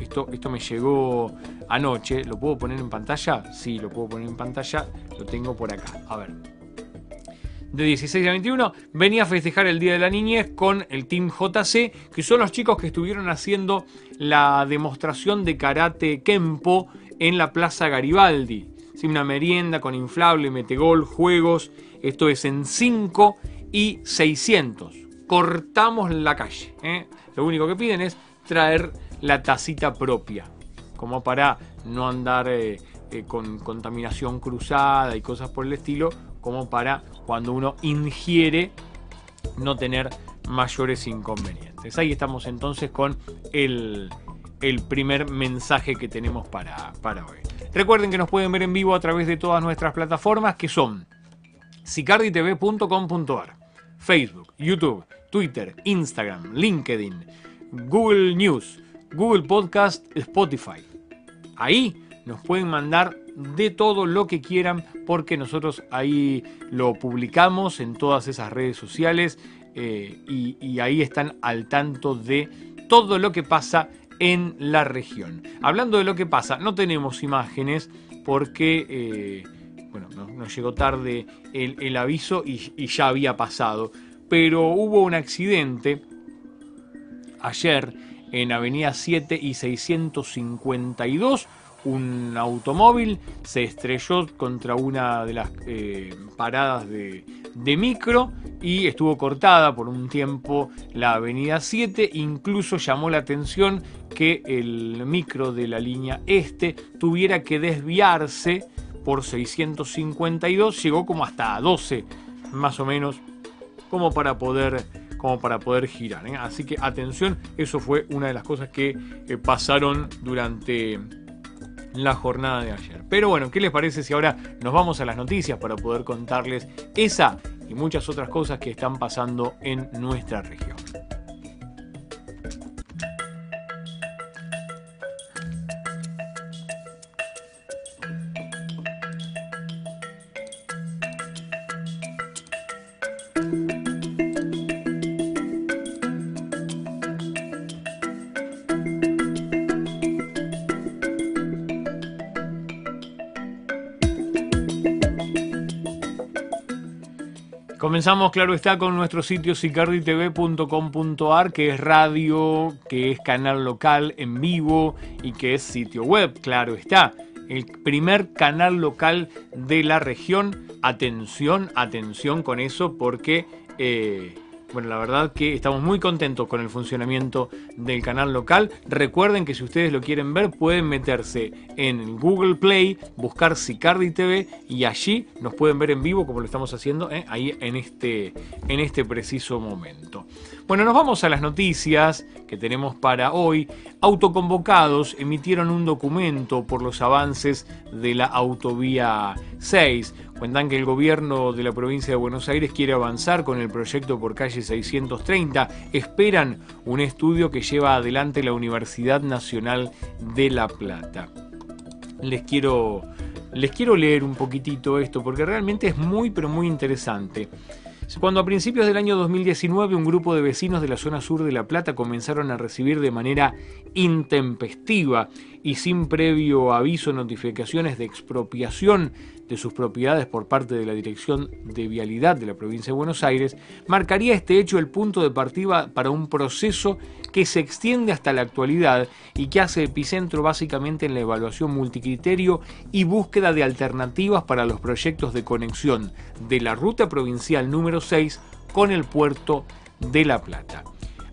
Esto, 0.00 0.26
esto 0.32 0.50
me 0.50 0.58
llegó 0.58 1.32
anoche. 1.68 2.24
¿Lo 2.24 2.36
puedo 2.38 2.58
poner 2.58 2.80
en 2.80 2.90
pantalla? 2.90 3.52
Sí, 3.52 3.78
lo 3.78 3.88
puedo 3.90 4.08
poner 4.08 4.26
en 4.28 4.36
pantalla. 4.36 4.88
Lo 5.18 5.24
tengo 5.24 5.56
por 5.56 5.72
acá. 5.72 6.02
A 6.08 6.16
ver 6.16 6.53
de 7.74 7.84
16 7.84 8.26
a 8.28 8.30
21, 8.30 8.72
venía 8.92 9.24
a 9.24 9.26
festejar 9.26 9.66
el 9.66 9.80
Día 9.80 9.94
de 9.94 9.98
la 9.98 10.08
Niñez 10.08 10.52
con 10.54 10.86
el 10.90 11.06
Team 11.06 11.28
JC, 11.28 11.92
que 12.14 12.22
son 12.22 12.38
los 12.38 12.52
chicos 12.52 12.76
que 12.76 12.86
estuvieron 12.86 13.28
haciendo 13.28 13.84
la 14.16 14.64
demostración 14.68 15.44
de 15.44 15.56
karate 15.56 16.22
Kempo 16.22 16.86
en 17.18 17.36
la 17.36 17.52
Plaza 17.52 17.88
Garibaldi. 17.88 18.68
una 19.02 19.24
merienda 19.24 19.80
con 19.80 19.94
inflable, 19.94 20.50
metegol, 20.50 21.04
juegos. 21.04 21.72
Esto 22.00 22.28
es 22.28 22.44
en 22.44 22.64
5 22.64 23.36
y 23.72 23.98
600. 24.04 24.94
Cortamos 25.26 26.12
la 26.12 26.36
calle. 26.36 26.74
¿eh? 26.82 27.06
Lo 27.34 27.44
único 27.44 27.66
que 27.66 27.76
piden 27.76 28.00
es 28.00 28.16
traer 28.46 28.92
la 29.20 29.42
tacita 29.42 29.92
propia, 29.92 30.44
como 30.96 31.24
para 31.24 31.58
no 31.84 32.08
andar 32.08 32.48
eh, 32.48 32.78
eh, 33.10 33.24
con 33.26 33.58
contaminación 33.58 34.38
cruzada 34.38 35.16
y 35.16 35.20
cosas 35.20 35.50
por 35.50 35.66
el 35.66 35.72
estilo 35.72 36.10
como 36.44 36.68
para 36.68 37.02
cuando 37.24 37.54
uno 37.54 37.74
ingiere 37.80 38.70
no 39.56 39.76
tener 39.76 40.10
mayores 40.46 41.06
inconvenientes. 41.06 41.96
Ahí 41.96 42.12
estamos 42.12 42.44
entonces 42.44 42.90
con 42.90 43.16
el, 43.54 44.10
primer 44.90 45.30
mensaje 45.30 45.94
que 45.94 46.06
tenemos 46.06 46.46
para, 46.46 46.92
para 47.00 47.24
hoy. 47.24 47.38
Recuerden 47.72 48.10
que 48.10 48.18
nos 48.18 48.28
pueden 48.28 48.52
ver 48.52 48.62
en 48.62 48.74
vivo 48.74 48.94
a 48.94 49.00
través 49.00 49.26
de 49.26 49.38
todas 49.38 49.62
nuestras 49.62 49.94
plataformas 49.94 50.56
que 50.56 50.68
son 50.68 51.06
sicarditv.com.ar, 51.82 53.56
Facebook, 53.96 54.52
YouTube, 54.58 55.02
Twitter, 55.30 55.74
Instagram, 55.84 56.52
LinkedIn, 56.52 57.24
Google 57.88 58.34
News, 58.34 58.80
Google 59.14 59.44
Podcast, 59.44 60.04
Spotify. 60.14 60.84
Ahí 61.56 62.06
nos 62.26 62.42
pueden 62.42 62.68
mandar 62.68 63.16
de 63.36 63.70
todo 63.70 64.06
lo 64.06 64.26
que 64.26 64.40
quieran 64.40 64.84
porque 65.06 65.36
nosotros 65.36 65.82
ahí 65.90 66.42
lo 66.70 66.94
publicamos 66.94 67.80
en 67.80 67.94
todas 67.94 68.28
esas 68.28 68.52
redes 68.52 68.76
sociales 68.76 69.38
eh, 69.74 70.18
y, 70.28 70.78
ahí 70.78 71.02
están 71.02 71.36
al 71.42 71.68
tanto 71.68 72.14
de 72.14 72.48
todo 72.88 73.18
lo 73.18 73.32
que 73.32 73.42
pasa 73.42 73.88
en 74.20 74.54
la 74.58 74.84
región. 74.84 75.42
Hablando 75.62 75.98
de 75.98 76.04
lo 76.04 76.14
que 76.14 76.26
pasa, 76.26 76.58
no 76.58 76.76
tenemos 76.76 77.24
imágenes 77.24 77.90
porque 78.24 78.86
eh, 78.88 79.42
bueno, 79.90 80.08
nos, 80.10 80.54
llegó 80.54 80.74
tarde 80.74 81.26
el, 81.52 81.96
aviso 81.96 82.44
y, 82.46 82.72
y 82.76 82.86
ya 82.86 83.08
había 83.08 83.36
pasado, 83.36 83.90
pero 84.28 84.68
hubo 84.68 85.02
un 85.02 85.14
accidente 85.14 86.02
ayer 87.40 87.94
en 88.30 88.52
Avenida 88.52 88.94
7 88.94 89.38
y 89.40 89.54
652 89.54 91.48
un 91.84 92.34
automóvil 92.36 93.18
se 93.42 93.64
estrelló 93.64 94.26
contra 94.36 94.74
una 94.74 95.24
de 95.24 95.34
las 95.34 95.50
eh, 95.66 96.14
paradas 96.36 96.88
de, 96.88 97.24
micro 97.54 98.32
y 98.60 98.86
estuvo 98.86 99.16
cortada 99.16 99.74
por 99.74 99.88
un 99.88 100.08
tiempo 100.08 100.70
la 100.92 101.14
avenida 101.14 101.60
7. 101.60 102.10
Incluso 102.14 102.78
llamó 102.78 103.10
la 103.10 103.18
atención 103.18 103.82
que 104.14 104.42
el 104.46 105.04
micro 105.06 105.52
de 105.52 105.68
la 105.68 105.78
línea 105.78 106.20
este 106.26 106.74
tuviera 106.98 107.42
que 107.42 107.60
desviarse 107.60 108.64
por 109.04 109.22
652. 109.22 110.82
Llegó 110.82 111.06
como 111.06 111.24
hasta 111.24 111.60
12 111.60 112.04
más 112.52 112.80
o 112.80 112.86
menos 112.86 113.16
como 113.90 114.10
para 114.10 114.38
poder 114.38 114.84
como 115.18 115.40
para 115.40 115.58
poder 115.58 115.86
girar. 115.86 116.26
¿eh? 116.26 116.36
Así 116.36 116.64
que 116.64 116.76
atención, 116.78 117.38
eso 117.56 117.80
fue 117.80 118.06
una 118.10 118.26
de 118.26 118.34
las 118.34 118.42
cosas 118.42 118.68
que 118.68 118.90
eh, 119.26 119.38
pasaron 119.38 120.08
durante 120.22 121.00
la 121.94 122.14
jornada 122.14 122.62
de 122.62 122.72
ayer. 122.72 123.02
Pero 123.08 123.28
bueno, 123.28 123.50
¿qué 123.50 123.60
les 123.60 123.70
parece 123.70 124.02
si 124.02 124.12
ahora 124.12 124.36
nos 124.62 124.72
vamos 124.72 125.00
a 125.00 125.04
las 125.04 125.16
noticias 125.16 125.58
para 125.58 125.76
poder 125.76 126.04
contarles 126.04 126.68
esa 126.94 127.38
y 127.68 127.74
muchas 127.74 128.08
otras 128.08 128.28
cosas 128.28 128.58
que 128.58 128.70
están 128.70 128.98
pasando 128.98 129.54
en 129.60 129.88
nuestra 129.92 130.42
región? 130.42 130.76
Comenzamos, 158.04 158.32
claro 158.32 158.52
está, 158.52 158.76
con 158.76 158.96
nuestro 158.96 159.22
sitio 159.22 159.54
sicarditv.com.ar, 159.54 161.54
que 161.54 161.70
es 161.70 161.80
radio, 161.80 162.74
que 162.86 163.12
es 163.12 163.18
canal 163.20 163.64
local 163.64 164.14
en 164.18 164.42
vivo 164.42 164.94
y 165.22 165.32
que 165.32 165.54
es 165.54 165.62
sitio 165.62 166.02
web, 166.02 166.38
claro 166.42 166.74
está. 166.74 167.14
El 167.48 167.64
primer 167.64 168.34
canal 168.34 168.76
local 168.76 169.30
de 169.56 169.82
la 169.84 170.00
región. 170.00 170.66
Atención, 170.82 171.70
atención 171.76 172.42
con 172.42 172.60
eso, 172.60 172.98
porque 172.98 173.46
eh, 173.78 174.34
bueno, 174.74 174.88
la 174.88 174.98
verdad 174.98 175.32
que 175.32 175.54
estamos 175.54 175.80
muy 175.80 176.00
contentos 176.00 176.48
con 176.48 176.60
el 176.60 176.68
funcionamiento 176.68 177.48
del 177.76 178.02
canal 178.02 178.32
local. 178.32 178.72
Recuerden 178.88 179.44
que 179.44 179.54
si 179.54 179.62
ustedes 179.62 179.92
lo 179.92 180.00
quieren 180.00 180.34
ver, 180.34 180.50
pueden 180.50 180.88
meterse 180.88 181.52
en 181.76 182.18
Google 182.18 182.56
Play, 182.56 182.98
buscar 183.16 183.54
Sicardi 183.54 184.10
TV 184.10 184.48
y 184.68 184.84
allí 184.84 185.28
nos 185.40 185.54
pueden 185.54 185.78
ver 185.78 185.92
en 185.92 186.02
vivo 186.02 186.26
como 186.26 186.40
lo 186.40 186.46
estamos 186.46 186.74
haciendo 186.74 187.08
¿eh? 187.12 187.24
ahí 187.28 187.56
en 187.60 187.76
este, 187.76 188.34
en 188.66 188.80
este 188.80 189.04
preciso 189.04 189.60
momento. 189.60 190.26
Bueno, 190.66 190.84
nos 190.84 190.94
vamos 190.94 191.22
a 191.22 191.28
las 191.28 191.40
noticias 191.40 192.26
que 192.48 192.56
tenemos 192.56 192.96
para 192.96 193.32
hoy. 193.32 193.68
Autoconvocados 194.00 195.14
emitieron 195.20 195.70
un 195.70 195.84
documento 195.84 196.64
por 196.64 196.82
los 196.82 197.00
avances 197.00 197.66
de 197.92 198.14
la 198.14 198.24
autovía 198.24 199.36
6. 199.58 200.14
Que 200.44 200.76
el 200.76 200.84
gobierno 200.84 201.54
de 201.54 201.62
la 201.62 201.72
provincia 201.72 202.12
de 202.12 202.16
Buenos 202.16 202.50
Aires 202.50 202.70
quiere 202.70 202.92
avanzar 202.92 203.44
con 203.44 203.62
el 203.62 203.70
proyecto 203.70 204.20
por 204.20 204.34
calle 204.34 204.60
630. 204.60 205.68
Esperan 205.94 206.58
un 206.84 207.00
estudio 207.00 207.50
que 207.50 207.62
lleva 207.62 207.96
adelante 207.96 208.42
la 208.42 208.52
Universidad 208.52 209.22
Nacional 209.22 209.90
de 210.34 210.50
La 210.50 210.68
Plata. 210.68 211.28
Les 212.20 212.42
quiero, 212.42 213.00
les 213.54 213.70
quiero 213.70 213.96
leer 213.96 214.22
un 214.22 214.34
poquitito 214.34 214.98
esto 214.98 215.24
porque 215.24 215.46
realmente 215.46 215.88
es 215.88 215.96
muy 215.96 216.28
pero 216.28 216.50
muy 216.50 216.66
interesante. 216.66 217.48
Cuando 218.20 218.40
a 218.40 218.44
principios 218.44 218.86
del 218.86 218.96
año 218.96 219.16
2019 219.16 219.94
un 219.94 220.04
grupo 220.04 220.34
de 220.34 220.42
vecinos 220.42 220.82
de 220.82 220.88
la 220.88 220.96
zona 220.96 221.20
sur 221.20 221.42
de 221.42 221.52
La 221.52 221.66
Plata 221.66 221.94
comenzaron 221.94 222.50
a 222.50 222.56
recibir 222.56 223.00
de 223.00 223.10
manera 223.10 223.54
intempestiva 223.94 225.28
y 225.62 225.76
sin 225.76 226.06
previo 226.06 226.72
aviso 226.72 227.12
notificaciones 227.12 227.98
de 227.98 228.04
expropiación 228.04 229.12
de 229.48 229.56
sus 229.56 229.72
propiedades 229.72 230.26
por 230.26 230.48
parte 230.48 230.74
de 230.74 230.86
la 230.86 230.94
Dirección 230.94 231.50
de 231.64 231.88
Vialidad 231.88 232.36
de 232.36 232.46
la 232.46 232.54
provincia 232.54 232.92
de 232.92 232.96
Buenos 232.96 233.22
Aires, 233.22 233.56
marcaría 233.86 234.34
este 234.34 234.58
hecho 234.58 234.78
el 234.78 234.88
punto 234.88 235.22
de 235.22 235.30
partida 235.30 235.88
para 235.92 236.10
un 236.10 236.28
proceso 236.28 236.98
que 237.32 237.46
se 237.46 237.60
extiende 237.60 238.12
hasta 238.12 238.32
la 238.32 238.42
actualidad 238.42 239.08
y 239.34 239.48
que 239.48 239.60
hace 239.60 239.84
epicentro 239.84 240.42
básicamente 240.42 241.06
en 241.06 241.14
la 241.14 241.20
evaluación 241.20 241.74
multicriterio 241.74 242.60
y 242.92 243.04
búsqueda 243.04 243.52
de 243.52 243.64
alternativas 243.64 244.44
para 244.44 244.66
los 244.66 244.80
proyectos 244.80 245.34
de 245.34 245.44
conexión 245.44 246.12
de 246.48 246.60
la 246.60 246.74
ruta 246.74 247.08
provincial 247.08 247.70
número 247.70 248.00
6 248.00 248.40
con 248.72 248.92
el 248.92 249.04
puerto 249.04 249.64
de 249.98 250.24
La 250.24 250.42
Plata. 250.42 250.84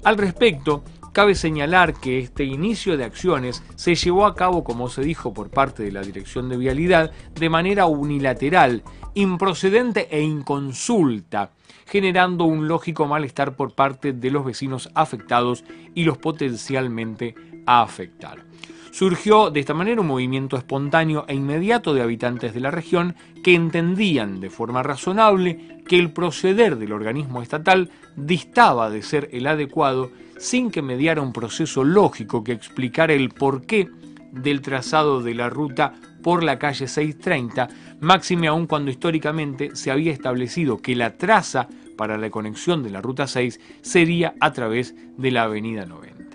Al 0.03 0.17
respecto, 0.17 0.83
Cabe 1.13 1.35
señalar 1.35 1.93
que 1.93 2.19
este 2.19 2.45
inicio 2.45 2.95
de 2.95 3.03
acciones 3.03 3.63
se 3.75 3.95
llevó 3.95 4.25
a 4.25 4.33
cabo, 4.33 4.63
como 4.63 4.87
se 4.87 5.01
dijo 5.01 5.33
por 5.33 5.49
parte 5.49 5.83
de 5.83 5.91
la 5.91 6.03
Dirección 6.03 6.47
de 6.47 6.55
Vialidad, 6.55 7.11
de 7.35 7.49
manera 7.49 7.85
unilateral, 7.85 8.81
improcedente 9.13 10.07
e 10.09 10.21
inconsulta, 10.21 11.51
generando 11.85 12.45
un 12.45 12.69
lógico 12.69 13.07
malestar 13.07 13.57
por 13.57 13.75
parte 13.75 14.13
de 14.13 14.31
los 14.31 14.45
vecinos 14.45 14.89
afectados 14.95 15.65
y 15.93 16.05
los 16.05 16.17
potencialmente 16.17 17.35
a 17.65 17.81
afectar. 17.81 18.45
Surgió 18.91 19.51
de 19.51 19.61
esta 19.61 19.73
manera 19.73 20.01
un 20.01 20.07
movimiento 20.07 20.57
espontáneo 20.57 21.23
e 21.27 21.33
inmediato 21.33 21.93
de 21.93 22.01
habitantes 22.01 22.53
de 22.53 22.59
la 22.59 22.71
región 22.71 23.15
que 23.41 23.55
entendían 23.55 24.41
de 24.41 24.49
forma 24.49 24.83
razonable 24.83 25.81
que 25.87 25.97
el 25.97 26.11
proceder 26.11 26.77
del 26.77 26.91
organismo 26.91 27.41
estatal 27.41 27.89
distaba 28.17 28.89
de 28.89 29.01
ser 29.01 29.29
el 29.31 29.47
adecuado 29.47 30.11
sin 30.37 30.71
que 30.71 30.81
mediara 30.81 31.21
un 31.21 31.31
proceso 31.31 31.85
lógico 31.85 32.43
que 32.43 32.51
explicara 32.51 33.13
el 33.13 33.29
porqué 33.29 33.89
del 34.31 34.61
trazado 34.61 35.21
de 35.21 35.35
la 35.35 35.49
ruta 35.49 35.93
por 36.21 36.43
la 36.43 36.59
calle 36.59 36.87
630, 36.87 37.69
máxime 38.01 38.47
aún 38.47 38.67
cuando 38.67 38.91
históricamente 38.91 39.75
se 39.75 39.91
había 39.91 40.11
establecido 40.11 40.77
que 40.77 40.95
la 40.95 41.17
traza 41.17 41.67
para 41.97 42.17
la 42.17 42.29
conexión 42.29 42.83
de 42.83 42.89
la 42.89 43.01
ruta 43.01 43.27
6 43.27 43.59
sería 43.81 44.35
a 44.39 44.51
través 44.51 44.95
de 45.17 45.31
la 45.31 45.43
avenida 45.43 45.85
90. 45.85 46.30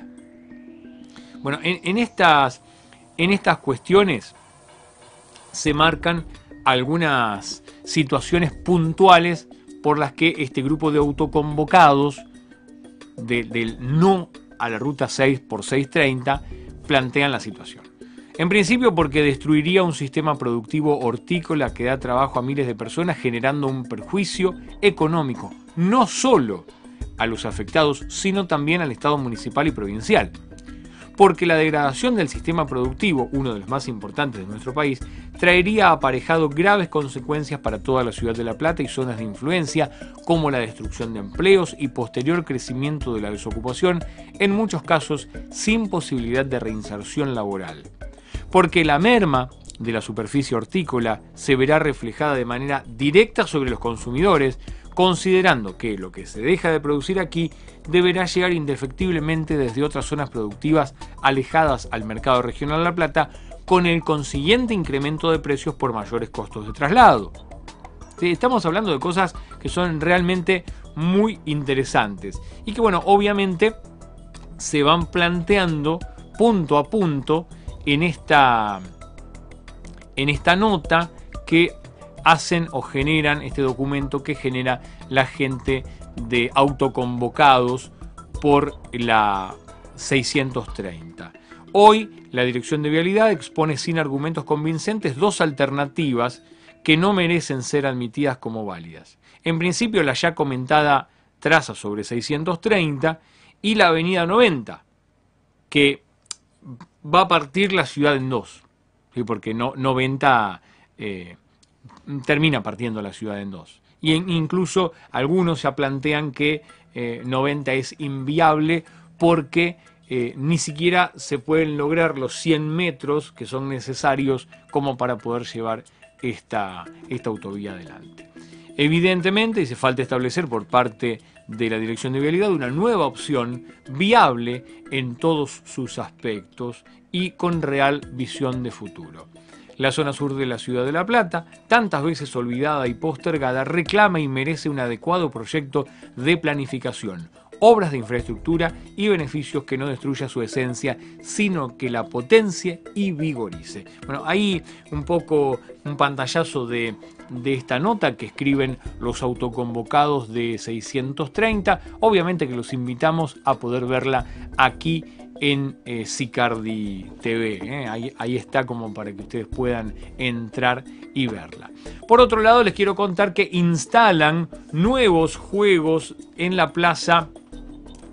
Bueno, 1.42 1.58
en, 1.62 1.98
estas, 1.98 2.62
en 3.16 3.32
estas 3.32 3.58
cuestiones 3.58 4.34
se 5.52 5.74
marcan 5.74 6.24
algunas 6.64 7.62
situaciones 7.84 8.52
puntuales 8.52 9.48
por 9.82 9.98
las 9.98 10.12
que 10.12 10.34
este 10.38 10.62
grupo 10.62 10.90
de 10.90 10.98
autoconvocados 10.98 12.20
del 13.16 13.76
no 13.80 14.30
a 14.58 14.68
la 14.68 14.78
ruta 14.78 15.08
6 15.08 15.40
por 15.40 15.64
630 15.64 16.42
plantean 16.86 17.32
la 17.32 17.40
situación. 17.40 17.84
En 18.38 18.50
principio 18.50 18.94
porque 18.94 19.22
destruiría 19.22 19.82
un 19.82 19.94
sistema 19.94 20.36
productivo 20.36 20.98
hortícola 20.98 21.72
que 21.72 21.84
da 21.84 21.98
trabajo 21.98 22.38
a 22.38 22.42
miles 22.42 22.66
de 22.66 22.74
personas 22.74 23.16
generando 23.16 23.66
un 23.66 23.84
perjuicio 23.84 24.54
económico, 24.82 25.54
no 25.76 26.06
solo 26.06 26.66
a 27.16 27.26
los 27.26 27.46
afectados, 27.46 28.04
sino 28.08 28.46
también 28.46 28.82
al 28.82 28.92
Estado 28.92 29.16
municipal 29.16 29.66
y 29.66 29.70
provincial. 29.70 30.32
Porque 31.16 31.46
la 31.46 31.56
degradación 31.56 32.14
del 32.14 32.28
sistema 32.28 32.66
productivo, 32.66 33.28
uno 33.32 33.54
de 33.54 33.60
los 33.60 33.68
más 33.68 33.88
importantes 33.88 34.42
de 34.42 34.46
nuestro 34.46 34.74
país, 34.74 35.00
traería 35.38 35.90
aparejado 35.90 36.48
graves 36.48 36.88
consecuencias 36.88 37.60
para 37.60 37.82
toda 37.82 38.04
la 38.04 38.12
ciudad 38.12 38.34
de 38.34 38.44
La 38.44 38.58
Plata 38.58 38.82
y 38.82 38.88
zonas 38.88 39.18
de 39.18 39.24
influencia, 39.24 39.90
como 40.24 40.50
la 40.50 40.58
destrucción 40.58 41.14
de 41.14 41.20
empleos 41.20 41.74
y 41.78 41.88
posterior 41.88 42.44
crecimiento 42.44 43.14
de 43.14 43.22
la 43.22 43.30
desocupación, 43.30 44.04
en 44.38 44.52
muchos 44.52 44.82
casos 44.82 45.28
sin 45.50 45.88
posibilidad 45.88 46.44
de 46.44 46.60
reinserción 46.60 47.34
laboral. 47.34 47.84
Porque 48.50 48.84
la 48.84 48.98
merma 48.98 49.48
de 49.78 49.92
la 49.92 50.00
superficie 50.00 50.56
hortícola 50.56 51.20
se 51.34 51.56
verá 51.56 51.78
reflejada 51.78 52.34
de 52.34 52.44
manera 52.44 52.84
directa 52.86 53.46
sobre 53.46 53.70
los 53.70 53.78
consumidores, 53.78 54.58
considerando 54.96 55.76
que 55.76 55.98
lo 55.98 56.10
que 56.10 56.24
se 56.24 56.40
deja 56.40 56.70
de 56.70 56.80
producir 56.80 57.20
aquí 57.20 57.52
deberá 57.86 58.24
llegar 58.24 58.52
indefectiblemente 58.52 59.58
desde 59.58 59.84
otras 59.84 60.06
zonas 60.06 60.30
productivas 60.30 60.94
alejadas 61.20 61.86
al 61.92 62.04
mercado 62.04 62.40
regional 62.40 62.78
de 62.78 62.84
La 62.84 62.94
Plata, 62.94 63.28
con 63.66 63.84
el 63.84 64.02
consiguiente 64.02 64.72
incremento 64.72 65.30
de 65.30 65.38
precios 65.38 65.74
por 65.74 65.92
mayores 65.92 66.30
costos 66.30 66.66
de 66.66 66.72
traslado. 66.72 67.30
Estamos 68.22 68.64
hablando 68.64 68.90
de 68.90 68.98
cosas 68.98 69.34
que 69.60 69.68
son 69.68 70.00
realmente 70.00 70.64
muy 70.94 71.40
interesantes 71.44 72.40
y 72.64 72.72
que 72.72 72.80
bueno, 72.80 73.02
obviamente 73.04 73.74
se 74.56 74.82
van 74.82 75.08
planteando 75.08 75.98
punto 76.38 76.78
a 76.78 76.84
punto 76.84 77.48
en 77.84 78.02
esta, 78.02 78.80
en 80.16 80.30
esta 80.30 80.56
nota 80.56 81.10
que 81.46 81.74
hacen 82.26 82.66
o 82.72 82.82
generan 82.82 83.40
este 83.42 83.62
documento 83.62 84.24
que 84.24 84.34
genera 84.34 84.82
la 85.08 85.26
gente 85.26 85.84
de 86.20 86.50
autoconvocados 86.56 87.92
por 88.42 88.74
la 88.92 89.54
630. 89.94 91.32
Hoy 91.72 92.26
la 92.32 92.42
Dirección 92.42 92.82
de 92.82 92.90
Vialidad 92.90 93.30
expone 93.30 93.76
sin 93.76 94.00
argumentos 94.00 94.42
convincentes 94.42 95.14
dos 95.14 95.40
alternativas 95.40 96.42
que 96.82 96.96
no 96.96 97.12
merecen 97.12 97.62
ser 97.62 97.86
admitidas 97.86 98.38
como 98.38 98.64
válidas. 98.64 99.18
En 99.44 99.60
principio 99.60 100.02
la 100.02 100.14
ya 100.14 100.34
comentada 100.34 101.08
traza 101.38 101.76
sobre 101.76 102.02
630 102.02 103.20
y 103.62 103.76
la 103.76 103.86
avenida 103.86 104.26
90, 104.26 104.84
que 105.68 106.02
va 107.04 107.20
a 107.20 107.28
partir 107.28 107.72
la 107.72 107.86
ciudad 107.86 108.16
en 108.16 108.30
dos, 108.30 108.64
porque 109.24 109.54
no, 109.54 109.74
90 109.76 110.60
termina 112.24 112.62
partiendo 112.62 113.02
la 113.02 113.12
ciudad 113.12 113.40
en 113.40 113.50
dos. 113.50 113.80
Y 114.00 114.12
incluso 114.12 114.92
algunos 115.10 115.62
ya 115.62 115.74
plantean 115.74 116.32
que 116.32 116.62
90 117.24 117.72
eh, 117.72 117.78
es 117.78 117.94
inviable 117.98 118.84
porque 119.18 119.76
eh, 120.08 120.34
ni 120.36 120.58
siquiera 120.58 121.12
se 121.16 121.38
pueden 121.38 121.76
lograr 121.76 122.16
los 122.16 122.34
100 122.36 122.68
metros 122.68 123.32
que 123.32 123.46
son 123.46 123.68
necesarios 123.68 124.48
como 124.70 124.96
para 124.96 125.18
poder 125.18 125.44
llevar 125.44 125.84
esta, 126.22 126.84
esta 127.08 127.30
autovía 127.30 127.72
adelante. 127.72 128.28
Evidentemente, 128.76 129.64
se 129.66 129.74
falta 129.74 130.02
establecer 130.02 130.46
por 130.46 130.66
parte 130.66 131.20
de 131.48 131.70
la 131.70 131.78
Dirección 131.78 132.12
de 132.12 132.20
Vialidad 132.20 132.50
una 132.50 132.68
nueva 132.68 133.06
opción 133.06 133.66
viable 133.88 134.64
en 134.90 135.16
todos 135.16 135.62
sus 135.64 135.98
aspectos 135.98 136.84
y 137.10 137.32
con 137.32 137.62
real 137.62 138.02
visión 138.12 138.62
de 138.62 138.70
futuro. 138.70 139.28
La 139.78 139.92
zona 139.92 140.12
sur 140.12 140.34
de 140.34 140.46
la 140.46 140.58
ciudad 140.58 140.84
de 140.84 140.92
La 140.92 141.04
Plata, 141.04 141.46
tantas 141.68 142.02
veces 142.02 142.34
olvidada 142.34 142.86
y 142.86 142.94
postergada, 142.94 143.64
reclama 143.64 144.20
y 144.20 144.28
merece 144.28 144.68
un 144.68 144.80
adecuado 144.80 145.30
proyecto 145.30 145.86
de 146.16 146.38
planificación, 146.38 147.28
obras 147.60 147.90
de 147.90 147.98
infraestructura 147.98 148.72
y 148.96 149.08
beneficios 149.08 149.64
que 149.64 149.76
no 149.76 149.86
destruya 149.86 150.28
su 150.28 150.42
esencia, 150.42 150.96
sino 151.20 151.76
que 151.76 151.90
la 151.90 152.04
potencie 152.04 152.82
y 152.94 153.12
vigorice. 153.12 153.84
Bueno, 154.06 154.22
ahí 154.24 154.62
un 154.90 155.04
poco 155.04 155.60
un 155.84 155.96
pantallazo 155.96 156.66
de, 156.66 156.94
de 157.28 157.54
esta 157.54 157.78
nota 157.78 158.16
que 158.16 158.26
escriben 158.26 158.78
los 159.00 159.22
autoconvocados 159.22 160.32
de 160.32 160.58
630. 160.58 161.80
Obviamente 162.00 162.48
que 162.48 162.56
los 162.56 162.72
invitamos 162.72 163.36
a 163.44 163.54
poder 163.54 163.84
verla 163.86 164.26
aquí 164.56 165.04
en 165.40 165.78
eh, 165.84 166.04
Sicardi 166.04 167.10
TV. 167.20 167.58
¿eh? 167.62 168.12
Ahí, 168.18 168.36
está 168.36 168.64
como 168.64 168.92
para 168.92 169.12
que 169.12 169.22
ustedes 169.22 169.46
puedan 169.46 169.94
entrar 170.18 170.84
y 171.14 171.26
verla. 171.26 171.70
Por 172.06 172.20
otro 172.20 172.42
lado, 172.42 172.62
les 172.62 172.74
quiero 172.74 172.94
contar 172.94 173.32
que 173.32 173.48
instalan 173.52 174.48
nuevos 174.72 175.36
juegos 175.36 176.14
en 176.36 176.56
la 176.56 176.72
Plaza 176.72 177.28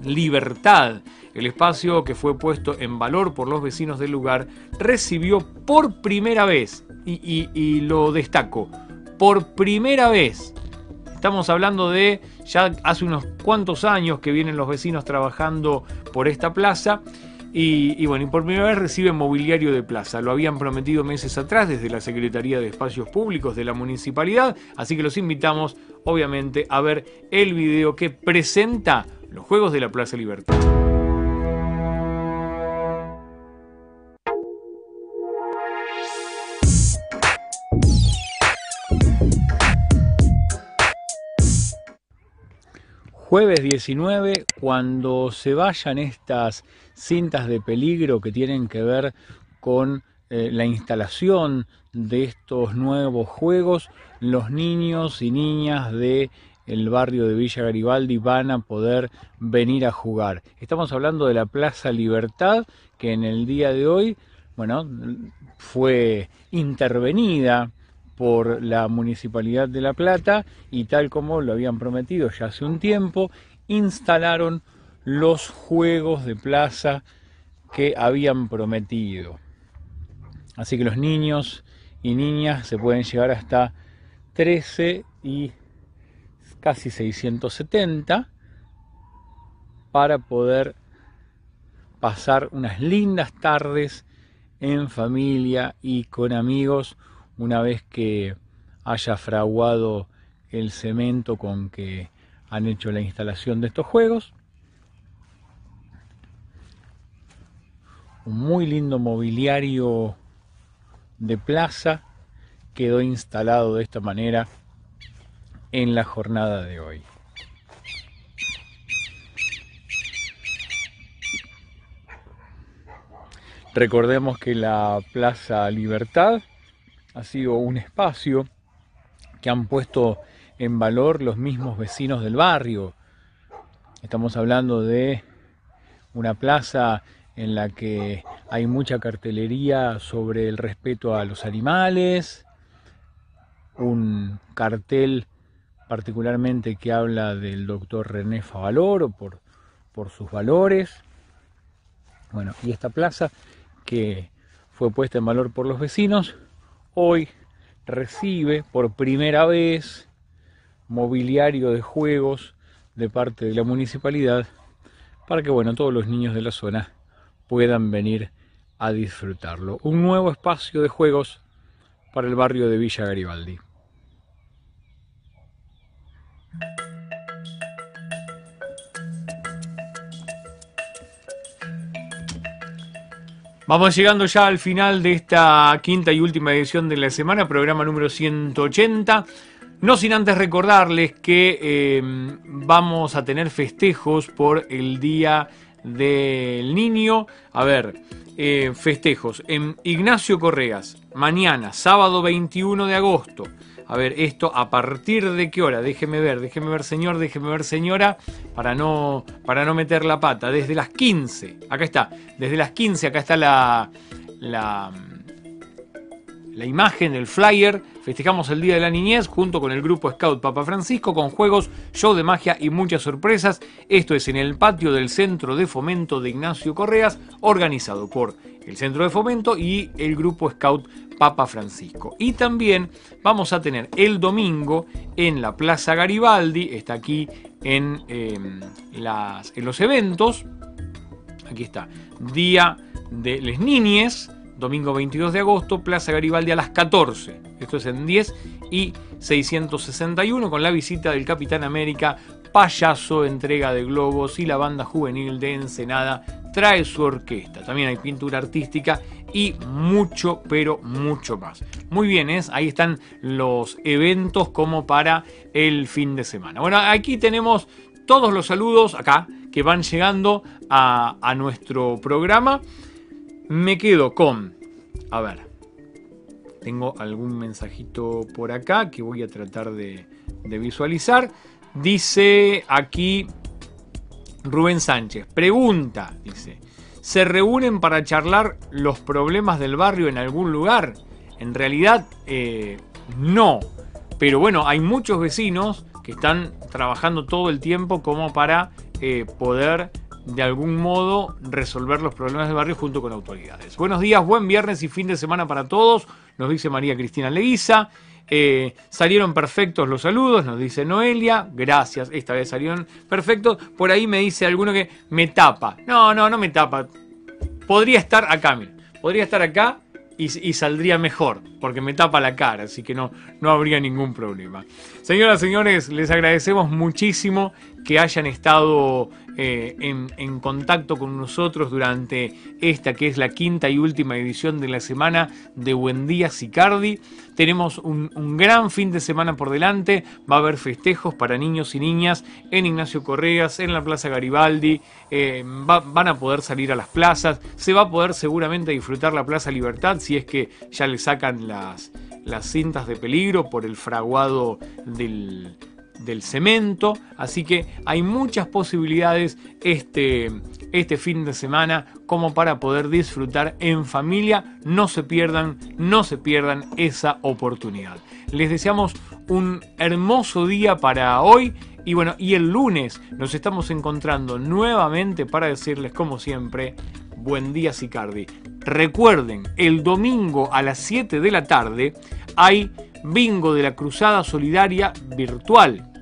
Libertad. 0.03 1.01
El 1.33 1.47
espacio 1.47 2.03
que 2.03 2.15
fue 2.15 2.37
puesto 2.37 2.77
en 2.79 2.99
valor 2.99 3.33
por 3.33 3.47
los 3.47 3.61
vecinos 3.61 3.99
del 3.99 4.11
lugar 4.11 4.47
recibió 4.79 5.39
por 5.39 6.01
primera 6.01 6.45
vez, 6.45 6.85
y, 7.05 7.49
y 7.53 7.81
lo 7.81 8.11
destaco, 8.11 8.69
por 9.17 9.47
primera 9.55 10.09
vez, 10.09 10.53
estamos 11.15 11.49
hablando 11.49 11.89
de 11.89 12.21
ya 12.45 12.71
hace 12.83 13.05
unos 13.05 13.25
cuantos 13.43 13.83
años 13.83 14.19
que 14.19 14.31
vienen 14.31 14.57
los 14.57 14.67
vecinos 14.67 15.05
trabajando 15.05 15.83
por 16.11 16.27
esta 16.27 16.53
plaza. 16.53 17.01
Y, 17.55 18.03
bueno, 18.07 18.31
por 18.31 18.43
primera 18.43 18.65
vez 18.65 18.79
reciben 18.79 19.15
mobiliario 19.15 19.71
de 19.71 19.83
plaza. 19.83 20.21
Lo 20.21 20.31
habían 20.31 20.57
prometido 20.57 21.03
meses 21.03 21.37
atrás 21.37 21.69
desde 21.69 21.87
la 21.87 22.01
Secretaría 22.01 22.59
de 22.59 22.67
Espacios 22.67 23.09
Públicos 23.09 23.55
de 23.55 23.63
la 23.63 23.73
Municipalidad. 23.73 24.57
Así 24.75 24.97
que 24.97 25.03
los 25.03 25.17
invitamos, 25.17 25.77
obviamente, 26.03 26.65
a 26.67 26.81
ver 26.81 27.05
el 27.29 27.53
video 27.53 27.95
que 27.95 28.09
presenta 28.09 29.05
los 29.29 29.45
Juegos 29.45 29.71
de 29.71 29.81
la 29.81 29.89
Plaza 29.89 30.17
Libertad. 30.17 30.82
Jueves 43.33 43.63
19, 43.63 44.45
cuando 44.61 45.31
se 45.31 45.55
vayan 45.55 45.97
estas 45.97 46.63
cintas 46.93 47.47
de 47.47 47.59
peligro 47.59 48.21
que 48.21 48.31
tienen 48.31 48.67
que 48.67 48.83
ver 48.83 49.15
con 49.59 50.03
eh, 50.29 50.51
la 50.51 50.65
instalación 50.65 51.65
de 51.93 52.25
estos 52.25 52.75
nuevos 52.75 53.27
juegos, 53.27 53.89
los 54.19 54.51
niños 54.51 55.23
y 55.23 55.31
niñas 55.31 55.91
de 55.91 56.29
el 56.67 56.87
barrio 56.91 57.27
de 57.27 57.33
Villa 57.33 57.63
Garibaldi 57.63 58.19
van 58.19 58.51
a 58.51 58.59
poder 58.59 59.09
venir 59.39 59.87
a 59.87 59.91
jugar. 59.91 60.43
Estamos 60.59 60.93
hablando 60.93 61.25
de 61.25 61.33
la 61.33 61.47
Plaza 61.47 61.91
Libertad, 61.91 62.67
que 62.99 63.13
en 63.13 63.23
el 63.23 63.47
día 63.47 63.73
de 63.73 63.87
hoy, 63.87 64.15
bueno, 64.55 64.87
fue 65.57 66.29
intervenida 66.51 67.71
por 68.15 68.63
la 68.63 68.87
Municipalidad 68.87 69.67
de 69.69 69.81
La 69.81 69.93
Plata 69.93 70.45
y 70.71 70.85
tal 70.85 71.09
como 71.09 71.41
lo 71.41 71.53
habían 71.53 71.79
prometido 71.79 72.29
ya 72.29 72.47
hace 72.47 72.65
un 72.65 72.79
tiempo, 72.79 73.31
instalaron 73.67 74.61
los 75.03 75.49
juegos 75.49 76.25
de 76.25 76.35
plaza 76.35 77.03
que 77.73 77.95
habían 77.97 78.47
prometido. 78.49 79.39
Así 80.55 80.77
que 80.77 80.83
los 80.83 80.97
niños 80.97 81.63
y 82.01 82.15
niñas 82.15 82.67
se 82.67 82.77
pueden 82.77 83.03
llegar 83.03 83.31
hasta 83.31 83.73
13 84.33 85.05
y 85.23 85.51
casi 86.59 86.89
670 86.89 88.29
para 89.91 90.19
poder 90.19 90.75
pasar 91.99 92.49
unas 92.51 92.79
lindas 92.79 93.33
tardes 93.33 94.05
en 94.59 94.89
familia 94.89 95.75
y 95.81 96.05
con 96.05 96.33
amigos 96.33 96.97
una 97.37 97.61
vez 97.61 97.83
que 97.83 98.35
haya 98.83 99.17
fraguado 99.17 100.07
el 100.49 100.71
cemento 100.71 101.37
con 101.37 101.69
que 101.69 102.09
han 102.49 102.67
hecho 102.67 102.91
la 102.91 103.01
instalación 103.01 103.61
de 103.61 103.67
estos 103.67 103.85
juegos. 103.85 104.33
Un 108.25 108.37
muy 108.37 108.65
lindo 108.65 108.99
mobiliario 108.99 110.15
de 111.17 111.37
plaza 111.37 112.03
quedó 112.73 113.01
instalado 113.01 113.75
de 113.75 113.83
esta 113.83 113.99
manera 113.99 114.47
en 115.71 115.95
la 115.95 116.03
jornada 116.03 116.63
de 116.63 116.79
hoy. 116.79 117.01
Recordemos 123.73 124.37
que 124.37 124.53
la 124.53 124.99
Plaza 125.13 125.69
Libertad 125.71 126.43
ha 127.13 127.23
sido 127.23 127.53
un 127.55 127.77
espacio 127.77 128.47
que 129.41 129.49
han 129.49 129.67
puesto 129.67 130.19
en 130.57 130.79
valor 130.79 131.21
los 131.21 131.37
mismos 131.37 131.77
vecinos 131.77 132.23
del 132.23 132.35
barrio. 132.35 132.93
Estamos 134.01 134.37
hablando 134.37 134.81
de 134.81 135.23
una 136.13 136.33
plaza 136.33 137.03
en 137.35 137.55
la 137.55 137.69
que 137.69 138.23
hay 138.49 138.67
mucha 138.67 138.99
cartelería 138.99 139.99
sobre 139.99 140.47
el 140.47 140.57
respeto 140.57 141.15
a 141.15 141.25
los 141.25 141.45
animales, 141.45 142.45
un 143.77 144.39
cartel 144.53 145.25
particularmente 145.87 146.75
que 146.75 146.91
habla 146.91 147.35
del 147.35 147.67
doctor 147.67 148.11
René 148.11 148.41
Favaloro 148.41 149.09
por, 149.09 149.39
por 149.91 150.09
sus 150.09 150.31
valores, 150.31 151.03
Bueno, 152.31 152.53
y 152.63 152.71
esta 152.71 152.89
plaza 152.89 153.29
que 153.85 154.29
fue 154.71 154.89
puesta 154.89 155.19
en 155.19 155.25
valor 155.25 155.51
por 155.51 155.67
los 155.67 155.79
vecinos, 155.79 156.35
hoy 156.93 157.29
recibe 157.85 158.63
por 158.71 158.93
primera 158.93 159.45
vez 159.45 160.07
mobiliario 160.87 161.71
de 161.71 161.81
juegos 161.81 162.55
de 162.95 163.09
parte 163.09 163.45
de 163.45 163.53
la 163.53 163.63
municipalidad 163.63 164.47
para 165.27 165.41
que 165.41 165.49
bueno, 165.49 165.73
todos 165.73 165.93
los 165.93 166.07
niños 166.07 166.35
de 166.35 166.41
la 166.41 166.51
zona 166.51 166.91
puedan 167.47 167.91
venir 167.91 168.31
a 168.77 168.91
disfrutarlo. 168.91 169.79
Un 169.83 170.01
nuevo 170.01 170.31
espacio 170.31 170.81
de 170.81 170.89
juegos 170.89 171.41
para 172.13 172.27
el 172.27 172.35
barrio 172.35 172.69
de 172.69 172.77
Villa 172.77 173.05
Garibaldi. 173.05 173.57
Vamos 183.65 183.95
llegando 183.95 184.25
ya 184.25 184.47
al 184.47 184.59
final 184.59 185.01
de 185.01 185.13
esta 185.13 185.79
quinta 185.81 186.11
y 186.11 186.19
última 186.19 186.53
edición 186.53 186.89
de 186.89 186.97
la 186.97 187.09
semana, 187.09 187.47
programa 187.47 187.85
número 187.85 188.09
180. 188.09 189.25
No 189.79 189.95
sin 189.95 190.11
antes 190.11 190.37
recordarles 190.37 191.13
que 191.13 191.97
em, 191.97 192.39
vamos 192.43 193.15
a 193.15 193.23
tener 193.23 193.49
festejos 193.49 194.27
por 194.27 194.67
el 194.69 194.99
Día 194.99 195.47
del 195.81 196.75
Niño. 196.75 197.25
A 197.53 197.63
ver, 197.63 198.01
eh, 198.35 198.73
festejos 198.75 199.41
en 199.47 199.77
Ignacio 199.85 200.39
Correas, 200.39 200.97
mañana, 201.15 201.71
sábado 201.71 202.21
21 202.21 202.85
de 202.85 202.95
agosto. 202.95 203.45
A 203.93 203.95
ver, 203.95 204.15
esto 204.17 204.51
a 204.55 204.71
partir 204.71 205.29
de 205.33 205.51
qué 205.51 205.61
hora, 205.61 205.83
déjeme 205.83 206.19
ver, 206.19 206.39
déjeme 206.39 206.67
ver 206.67 206.83
señor, 206.83 207.19
déjeme 207.19 207.49
ver 207.49 207.63
señora, 207.63 208.17
para 208.55 208.73
no, 208.73 209.23
para 209.45 209.65
no 209.65 209.75
meter 209.75 210.03
la 210.03 210.19
pata. 210.19 210.49
Desde 210.49 210.73
las 210.73 210.89
15, 210.89 211.59
acá 211.69 211.83
está, 211.83 212.09
desde 212.39 212.57
las 212.57 212.71
15, 212.71 213.05
acá 213.05 213.19
está 213.19 213.37
la, 213.37 213.91
la, 214.39 214.91
la 216.53 216.65
imagen, 216.65 217.13
el 217.13 217.27
flyer. 217.27 217.83
Festejamos 218.01 218.49
el 218.49 218.61
Día 218.61 218.73
de 218.73 218.81
la 218.81 218.89
Niñez 218.89 219.27
junto 219.27 219.61
con 219.61 219.71
el 219.71 219.83
grupo 219.83 220.09
Scout 220.09 220.41
Papa 220.41 220.65
Francisco 220.65 221.13
con 221.13 221.29
juegos, 221.29 221.69
show 221.93 222.15
de 222.15 222.23
magia 222.23 222.57
y 222.59 222.71
muchas 222.71 223.03
sorpresas. 223.03 223.61
Esto 223.89 224.15
es 224.15 224.27
en 224.27 224.37
el 224.37 224.57
patio 224.57 224.91
del 224.91 225.07
Centro 225.07 225.55
de 225.55 225.67
Fomento 225.67 226.19
de 226.19 226.31
Ignacio 226.31 226.73
Correas, 226.73 227.19
organizado 227.41 228.09
por 228.09 228.33
el 228.65 228.77
Centro 228.77 229.03
de 229.03 229.09
Fomento 229.09 229.57
y 229.57 229.91
el 229.97 230.15
grupo 230.15 230.49
Scout 230.49 230.87
Papa 231.23 231.47
Francisco. 231.47 232.17
Y 232.19 232.33
también 232.33 232.89
vamos 233.21 233.53
a 233.53 233.61
tener 233.61 233.89
el 233.95 234.19
domingo 234.19 234.87
en 235.15 235.41
la 235.41 235.55
Plaza 235.55 235.95
Garibaldi, 235.95 236.67
está 236.73 236.95
aquí 236.95 237.29
en, 237.63 238.03
em, 238.09 238.59
las, 238.91 239.53
en 239.55 239.63
los 239.63 239.79
eventos, 239.79 240.45
aquí 241.49 241.63
está, 241.63 241.87
Día 242.19 242.75
de 243.09 243.39
les 243.39 243.57
Niñes, 243.57 244.29
domingo 244.57 244.93
22 244.93 245.31
de 245.31 245.39
agosto, 245.39 245.81
Plaza 245.81 246.11
Garibaldi 246.11 246.51
a 246.51 246.57
las 246.57 246.71
14. 246.71 247.39
Esto 247.57 247.77
es 247.77 247.85
en 247.85 248.05
10 248.05 248.35
y 248.69 248.91
661 249.19 250.49
con 250.49 250.61
la 250.61 250.71
visita 250.71 251.11
del 251.11 251.23
Capitán 251.23 251.63
América, 251.63 252.17
payaso, 252.51 253.23
entrega 253.23 253.73
de 253.73 253.85
globos 253.85 254.39
y 254.39 254.45
la 254.45 254.57
banda 254.57 254.83
juvenil 254.83 255.39
de 255.39 255.53
Ensenada 255.53 256.25
trae 256.53 256.83
su 256.83 257.01
orquesta. 257.01 257.63
También 257.63 257.87
hay 257.87 257.95
pintura 257.95 258.39
artística 258.39 259.01
y 259.33 259.55
mucho, 259.67 260.41
pero 260.47 260.79
mucho 260.83 261.37
más. 261.37 261.63
Muy 261.89 262.07
bien, 262.07 262.29
¿es? 262.29 262.49
ahí 262.49 262.69
están 262.69 262.99
los 263.21 263.77
eventos 263.83 264.49
como 264.49 264.85
para 264.85 265.25
el 265.53 265.87
fin 265.87 266.15
de 266.15 266.23
semana. 266.23 266.61
Bueno, 266.61 266.77
aquí 266.77 267.17
tenemos 267.17 267.67
todos 268.05 268.31
los 268.31 268.45
saludos 268.45 268.95
acá 268.95 269.27
que 269.51 269.63
van 269.63 269.83
llegando 269.83 270.43
a, 270.69 271.33
nuestro 271.35 271.99
programa. 272.01 272.61
Me 273.49 273.77
quedo 273.77 274.13
con, 274.13 274.55
a 275.11 275.21
ver, 275.21 275.47
tengo 276.61 276.93
algún 276.97 277.37
mensajito 277.37 278.21
por 278.33 278.51
acá 278.51 278.89
que 278.89 279.01
voy 279.01 279.23
a 279.23 279.27
tratar 279.27 279.71
de, 279.71 280.05
de 280.43 280.59
visualizar. 280.59 281.29
Dice 281.73 282.63
aquí 282.67 283.27
Rubén 284.43 284.79
Sánchez, 284.79 285.25
pregunta, 285.33 286.13
dice, 286.23 286.59
¿se 287.03 287.25
reúnen 287.25 287.81
para 287.81 288.01
charlar 288.05 288.55
los 288.71 289.01
problemas 289.01 289.59
del 289.59 289.75
barrio 289.75 290.07
en 290.07 290.17
algún 290.17 290.53
lugar? 290.53 290.93
En 291.37 291.53
realidad, 291.53 292.07
eh, 292.25 292.77
no. 293.17 293.59
Pero 294.17 294.39
bueno, 294.39 294.69
hay 294.69 294.79
muchos 294.79 295.19
vecinos 295.19 295.85
que 296.01 296.13
están 296.13 296.53
trabajando 296.71 297.25
todo 297.25 297.49
el 297.49 297.59
tiempo 297.59 298.01
como 298.01 298.31
para 298.31 298.71
eh, 299.01 299.25
poder 299.37 299.91
de 300.25 300.43
algún 300.43 300.77
modo 300.77 301.35
resolver 301.41 302.01
los 302.01 302.15
problemas 302.15 302.47
del 302.47 302.55
barrio 302.55 302.75
junto 302.75 303.01
con 303.01 303.11
autoridades. 303.11 303.75
Buenos 303.75 303.99
días, 303.99 304.25
buen 304.25 304.47
viernes 304.47 304.81
y 304.81 304.87
fin 304.87 305.07
de 305.07 305.17
semana 305.17 305.45
para 305.45 305.67
todos, 305.67 306.07
nos 306.37 306.49
dice 306.49 306.69
María 306.69 306.95
Cristina 306.95 307.29
Leguiza. 307.29 307.89
Eh, 308.29 308.73
salieron 308.89 309.33
perfectos 309.33 309.87
los 309.87 310.01
saludos, 310.01 310.45
nos 310.45 310.59
dice 310.59 310.85
Noelia. 310.85 311.47
Gracias, 311.51 312.09
esta 312.11 312.33
vez 312.33 312.49
salieron 312.49 312.87
perfectos. 313.09 313.57
Por 313.77 313.91
ahí 313.91 314.07
me 314.07 314.19
dice 314.19 314.45
alguno 314.45 314.73
que 314.73 314.89
me 315.09 315.27
tapa. 315.27 315.77
No, 315.85 316.13
no, 316.13 316.29
no 316.29 316.37
me 316.37 316.49
tapa. 316.49 316.87
Podría 317.67 317.99
estar 317.99 318.25
acá, 318.31 318.55
mira. 318.55 318.71
Podría 319.01 319.23
estar 319.23 319.41
acá 319.41 319.79
y, 320.17 320.53
saldría 320.53 320.97
mejor, 320.97 321.41
porque 321.59 321.81
me 321.81 321.93
tapa 321.93 322.21
la 322.21 322.35
cara, 322.35 322.63
así 322.63 322.83
que 322.83 322.93
no, 322.93 323.11
no 323.41 323.51
habría 323.51 323.79
ningún 323.79 324.13
problema. 324.13 324.63
Señoras, 325.01 325.39
señores, 325.39 325.89
les 325.89 326.11
agradecemos 326.11 326.69
muchísimo 326.69 327.53
que 327.83 327.99
hayan 327.99 328.25
estado 328.25 329.09
eh, 329.37 329.75
en, 329.79 330.39
contacto 330.39 330.97
con 330.97 331.17
nosotros 331.17 331.71
durante 331.71 332.33
esta 332.61 332.93
que 332.93 333.07
es 333.07 333.17
la 333.17 333.29
quinta 333.29 333.69
y 333.69 333.77
última 333.77 334.17
edición 334.17 334.59
de 334.59 334.67
la 334.67 334.79
semana 334.79 335.29
de 335.55 335.73
Buen 335.73 336.05
Día 336.05 336.29
Sicardi. 336.29 336.99
Tenemos 337.35 337.77
un, 337.77 338.09
gran 338.37 338.69
fin 338.69 338.91
de 338.91 338.99
semana 338.99 339.35
por 339.35 339.49
delante, 339.49 340.03
va 340.31 340.35
a 340.35 340.39
haber 340.39 340.57
festejos 340.57 341.15
para 341.15 341.37
niños 341.37 341.73
y 341.75 341.79
niñas 341.79 342.23
en 342.51 342.65
Ignacio 342.65 343.03
Correas, 343.03 343.59
en 343.59 343.73
la 343.73 343.83
Plaza 343.83 344.09
Garibaldi, 344.09 344.81
eh, 345.09 345.43
van 345.45 346.07
a 346.07 346.19
poder 346.19 346.41
salir 346.41 346.71
a 346.71 346.75
las 346.75 346.87
plazas, 346.87 347.39
se 347.55 347.73
va 347.73 347.81
a 347.81 347.89
poder 347.89 348.13
seguramente 348.13 348.71
disfrutar 348.71 349.13
la 349.13 349.25
Plaza 349.25 349.51
Libertad 349.51 349.99
si 349.99 350.17
es 350.17 350.25
que 350.25 350.49
ya 350.71 350.87
le 350.87 350.97
sacan 350.97 351.47
las, 351.47 351.91
las 352.25 352.45
cintas 352.45 352.87
de 352.87 352.95
peligro 352.95 353.49
por 353.49 353.65
el 353.65 353.75
fraguado 353.75 354.59
del 354.85 355.55
del 355.99 356.21
cemento, 356.21 356.97
así 357.17 357.43
que 357.43 357.65
hay 357.85 358.01
muchas 358.01 358.47
posibilidades 358.47 359.37
este, 359.61 360.31
este 360.71 360.97
fin 360.97 361.25
de 361.25 361.33
semana 361.33 361.85
como 362.05 362.33
para 362.33 362.59
poder 362.59 362.89
disfrutar 362.89 363.55
en 363.59 363.85
familia, 363.85 364.59
no 364.65 364.87
se 364.87 365.03
pierdan, 365.03 365.57
no 365.77 366.03
se 366.03 366.17
pierdan 366.17 366.65
esa 366.77 367.19
oportunidad. 367.21 367.97
Les 368.31 368.49
deseamos 368.49 368.93
un 369.29 369.63
hermoso 369.77 370.47
día 370.47 370.77
para 370.77 371.21
hoy 371.21 371.53
y 371.85 371.93
bueno, 371.93 372.15
y 372.17 372.35
el 372.35 372.49
lunes 372.49 373.01
nos 373.11 373.35
estamos 373.35 373.69
encontrando 373.69 374.39
nuevamente 374.39 375.25
para 375.25 375.47
decirles 375.47 375.91
como 375.91 376.17
siempre, 376.17 376.75
buen 377.17 377.53
día 377.53 377.73
Sicardi. 377.73 378.25
Recuerden, 378.59 379.43
el 379.57 379.83
domingo 379.83 380.53
a 380.53 380.61
las 380.61 380.77
7 380.79 381.19
de 381.19 381.31
la 381.31 381.43
tarde 381.43 381.93
hay 382.35 382.71
bingo 383.03 383.53
de 383.53 383.63
la 383.63 383.75
Cruzada 383.75 384.23
Solidaria 384.23 384.93
virtual. 385.15 385.92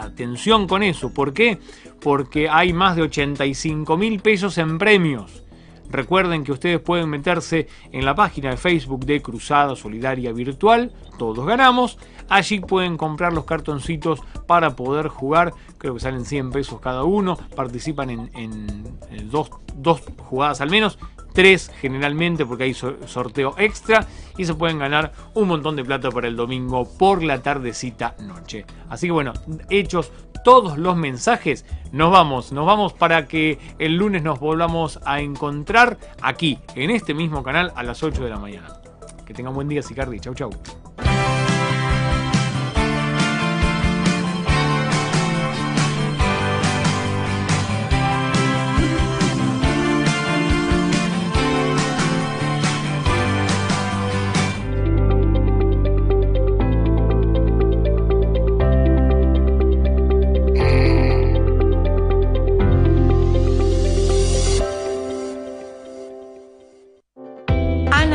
Atención 0.00 0.66
con 0.66 0.82
eso, 0.82 1.12
¿por 1.12 1.34
qué? 1.34 1.58
Porque 2.00 2.48
hay 2.48 2.72
más 2.72 2.96
de 2.96 3.02
85 3.02 3.96
mil 3.96 4.20
pesos 4.20 4.56
en 4.58 4.78
premios. 4.78 5.44
Recuerden 5.90 6.44
que 6.44 6.52
ustedes 6.52 6.80
pueden 6.80 7.10
meterse 7.10 7.66
en 7.90 8.04
la 8.04 8.14
página 8.14 8.50
de 8.50 8.56
Facebook 8.56 9.04
de 9.04 9.20
Cruzada 9.20 9.74
Solidaria 9.74 10.32
Virtual, 10.32 10.92
todos 11.18 11.44
ganamos. 11.44 11.98
Allí 12.28 12.60
pueden 12.60 12.96
comprar 12.96 13.32
los 13.32 13.44
cartoncitos 13.44 14.20
para 14.46 14.76
poder 14.76 15.08
jugar, 15.08 15.52
creo 15.78 15.94
que 15.94 16.00
salen 16.00 16.24
100 16.24 16.50
pesos 16.52 16.80
cada 16.80 17.02
uno, 17.02 17.36
participan 17.56 18.30
en, 18.32 18.84
dos, 19.30 19.50
dos 19.74 20.02
jugadas 20.16 20.60
al 20.60 20.70
menos 20.70 20.96
tres 21.32 21.70
generalmente 21.80 22.44
porque 22.46 22.64
hay 22.64 22.74
sorteo 22.74 23.54
extra 23.58 24.06
y 24.36 24.44
se 24.44 24.54
pueden 24.54 24.78
ganar 24.78 25.12
un 25.34 25.48
montón 25.48 25.76
de 25.76 25.84
plata 25.84 26.10
para 26.10 26.28
el 26.28 26.36
domingo 26.36 26.88
por 26.98 27.22
la 27.22 27.42
tardecita 27.42 28.14
noche. 28.20 28.64
Así 28.88 29.06
que 29.06 29.12
bueno, 29.12 29.32
hechos 29.68 30.12
todos 30.44 30.78
los 30.78 30.96
mensajes, 30.96 31.66
nos 31.92 32.10
vamos, 32.10 32.52
nos 32.52 32.66
vamos 32.66 32.92
para 32.92 33.28
que 33.28 33.58
el 33.78 33.96
lunes 33.96 34.22
nos 34.22 34.40
volvamos 34.40 34.98
a 35.04 35.20
encontrar 35.20 35.98
aquí, 36.22 36.58
en 36.74 36.90
este 36.90 37.14
mismo 37.14 37.42
canal 37.42 37.72
a 37.76 37.82
las 37.82 38.02
8 38.02 38.24
de 38.24 38.30
la 38.30 38.38
mañana. 38.38 38.80
Que 39.26 39.34
tengan 39.34 39.54
buen 39.54 39.68
día, 39.68 39.82
Sicardi. 39.82 40.18
Chau, 40.18 40.34
chau. 40.34 40.50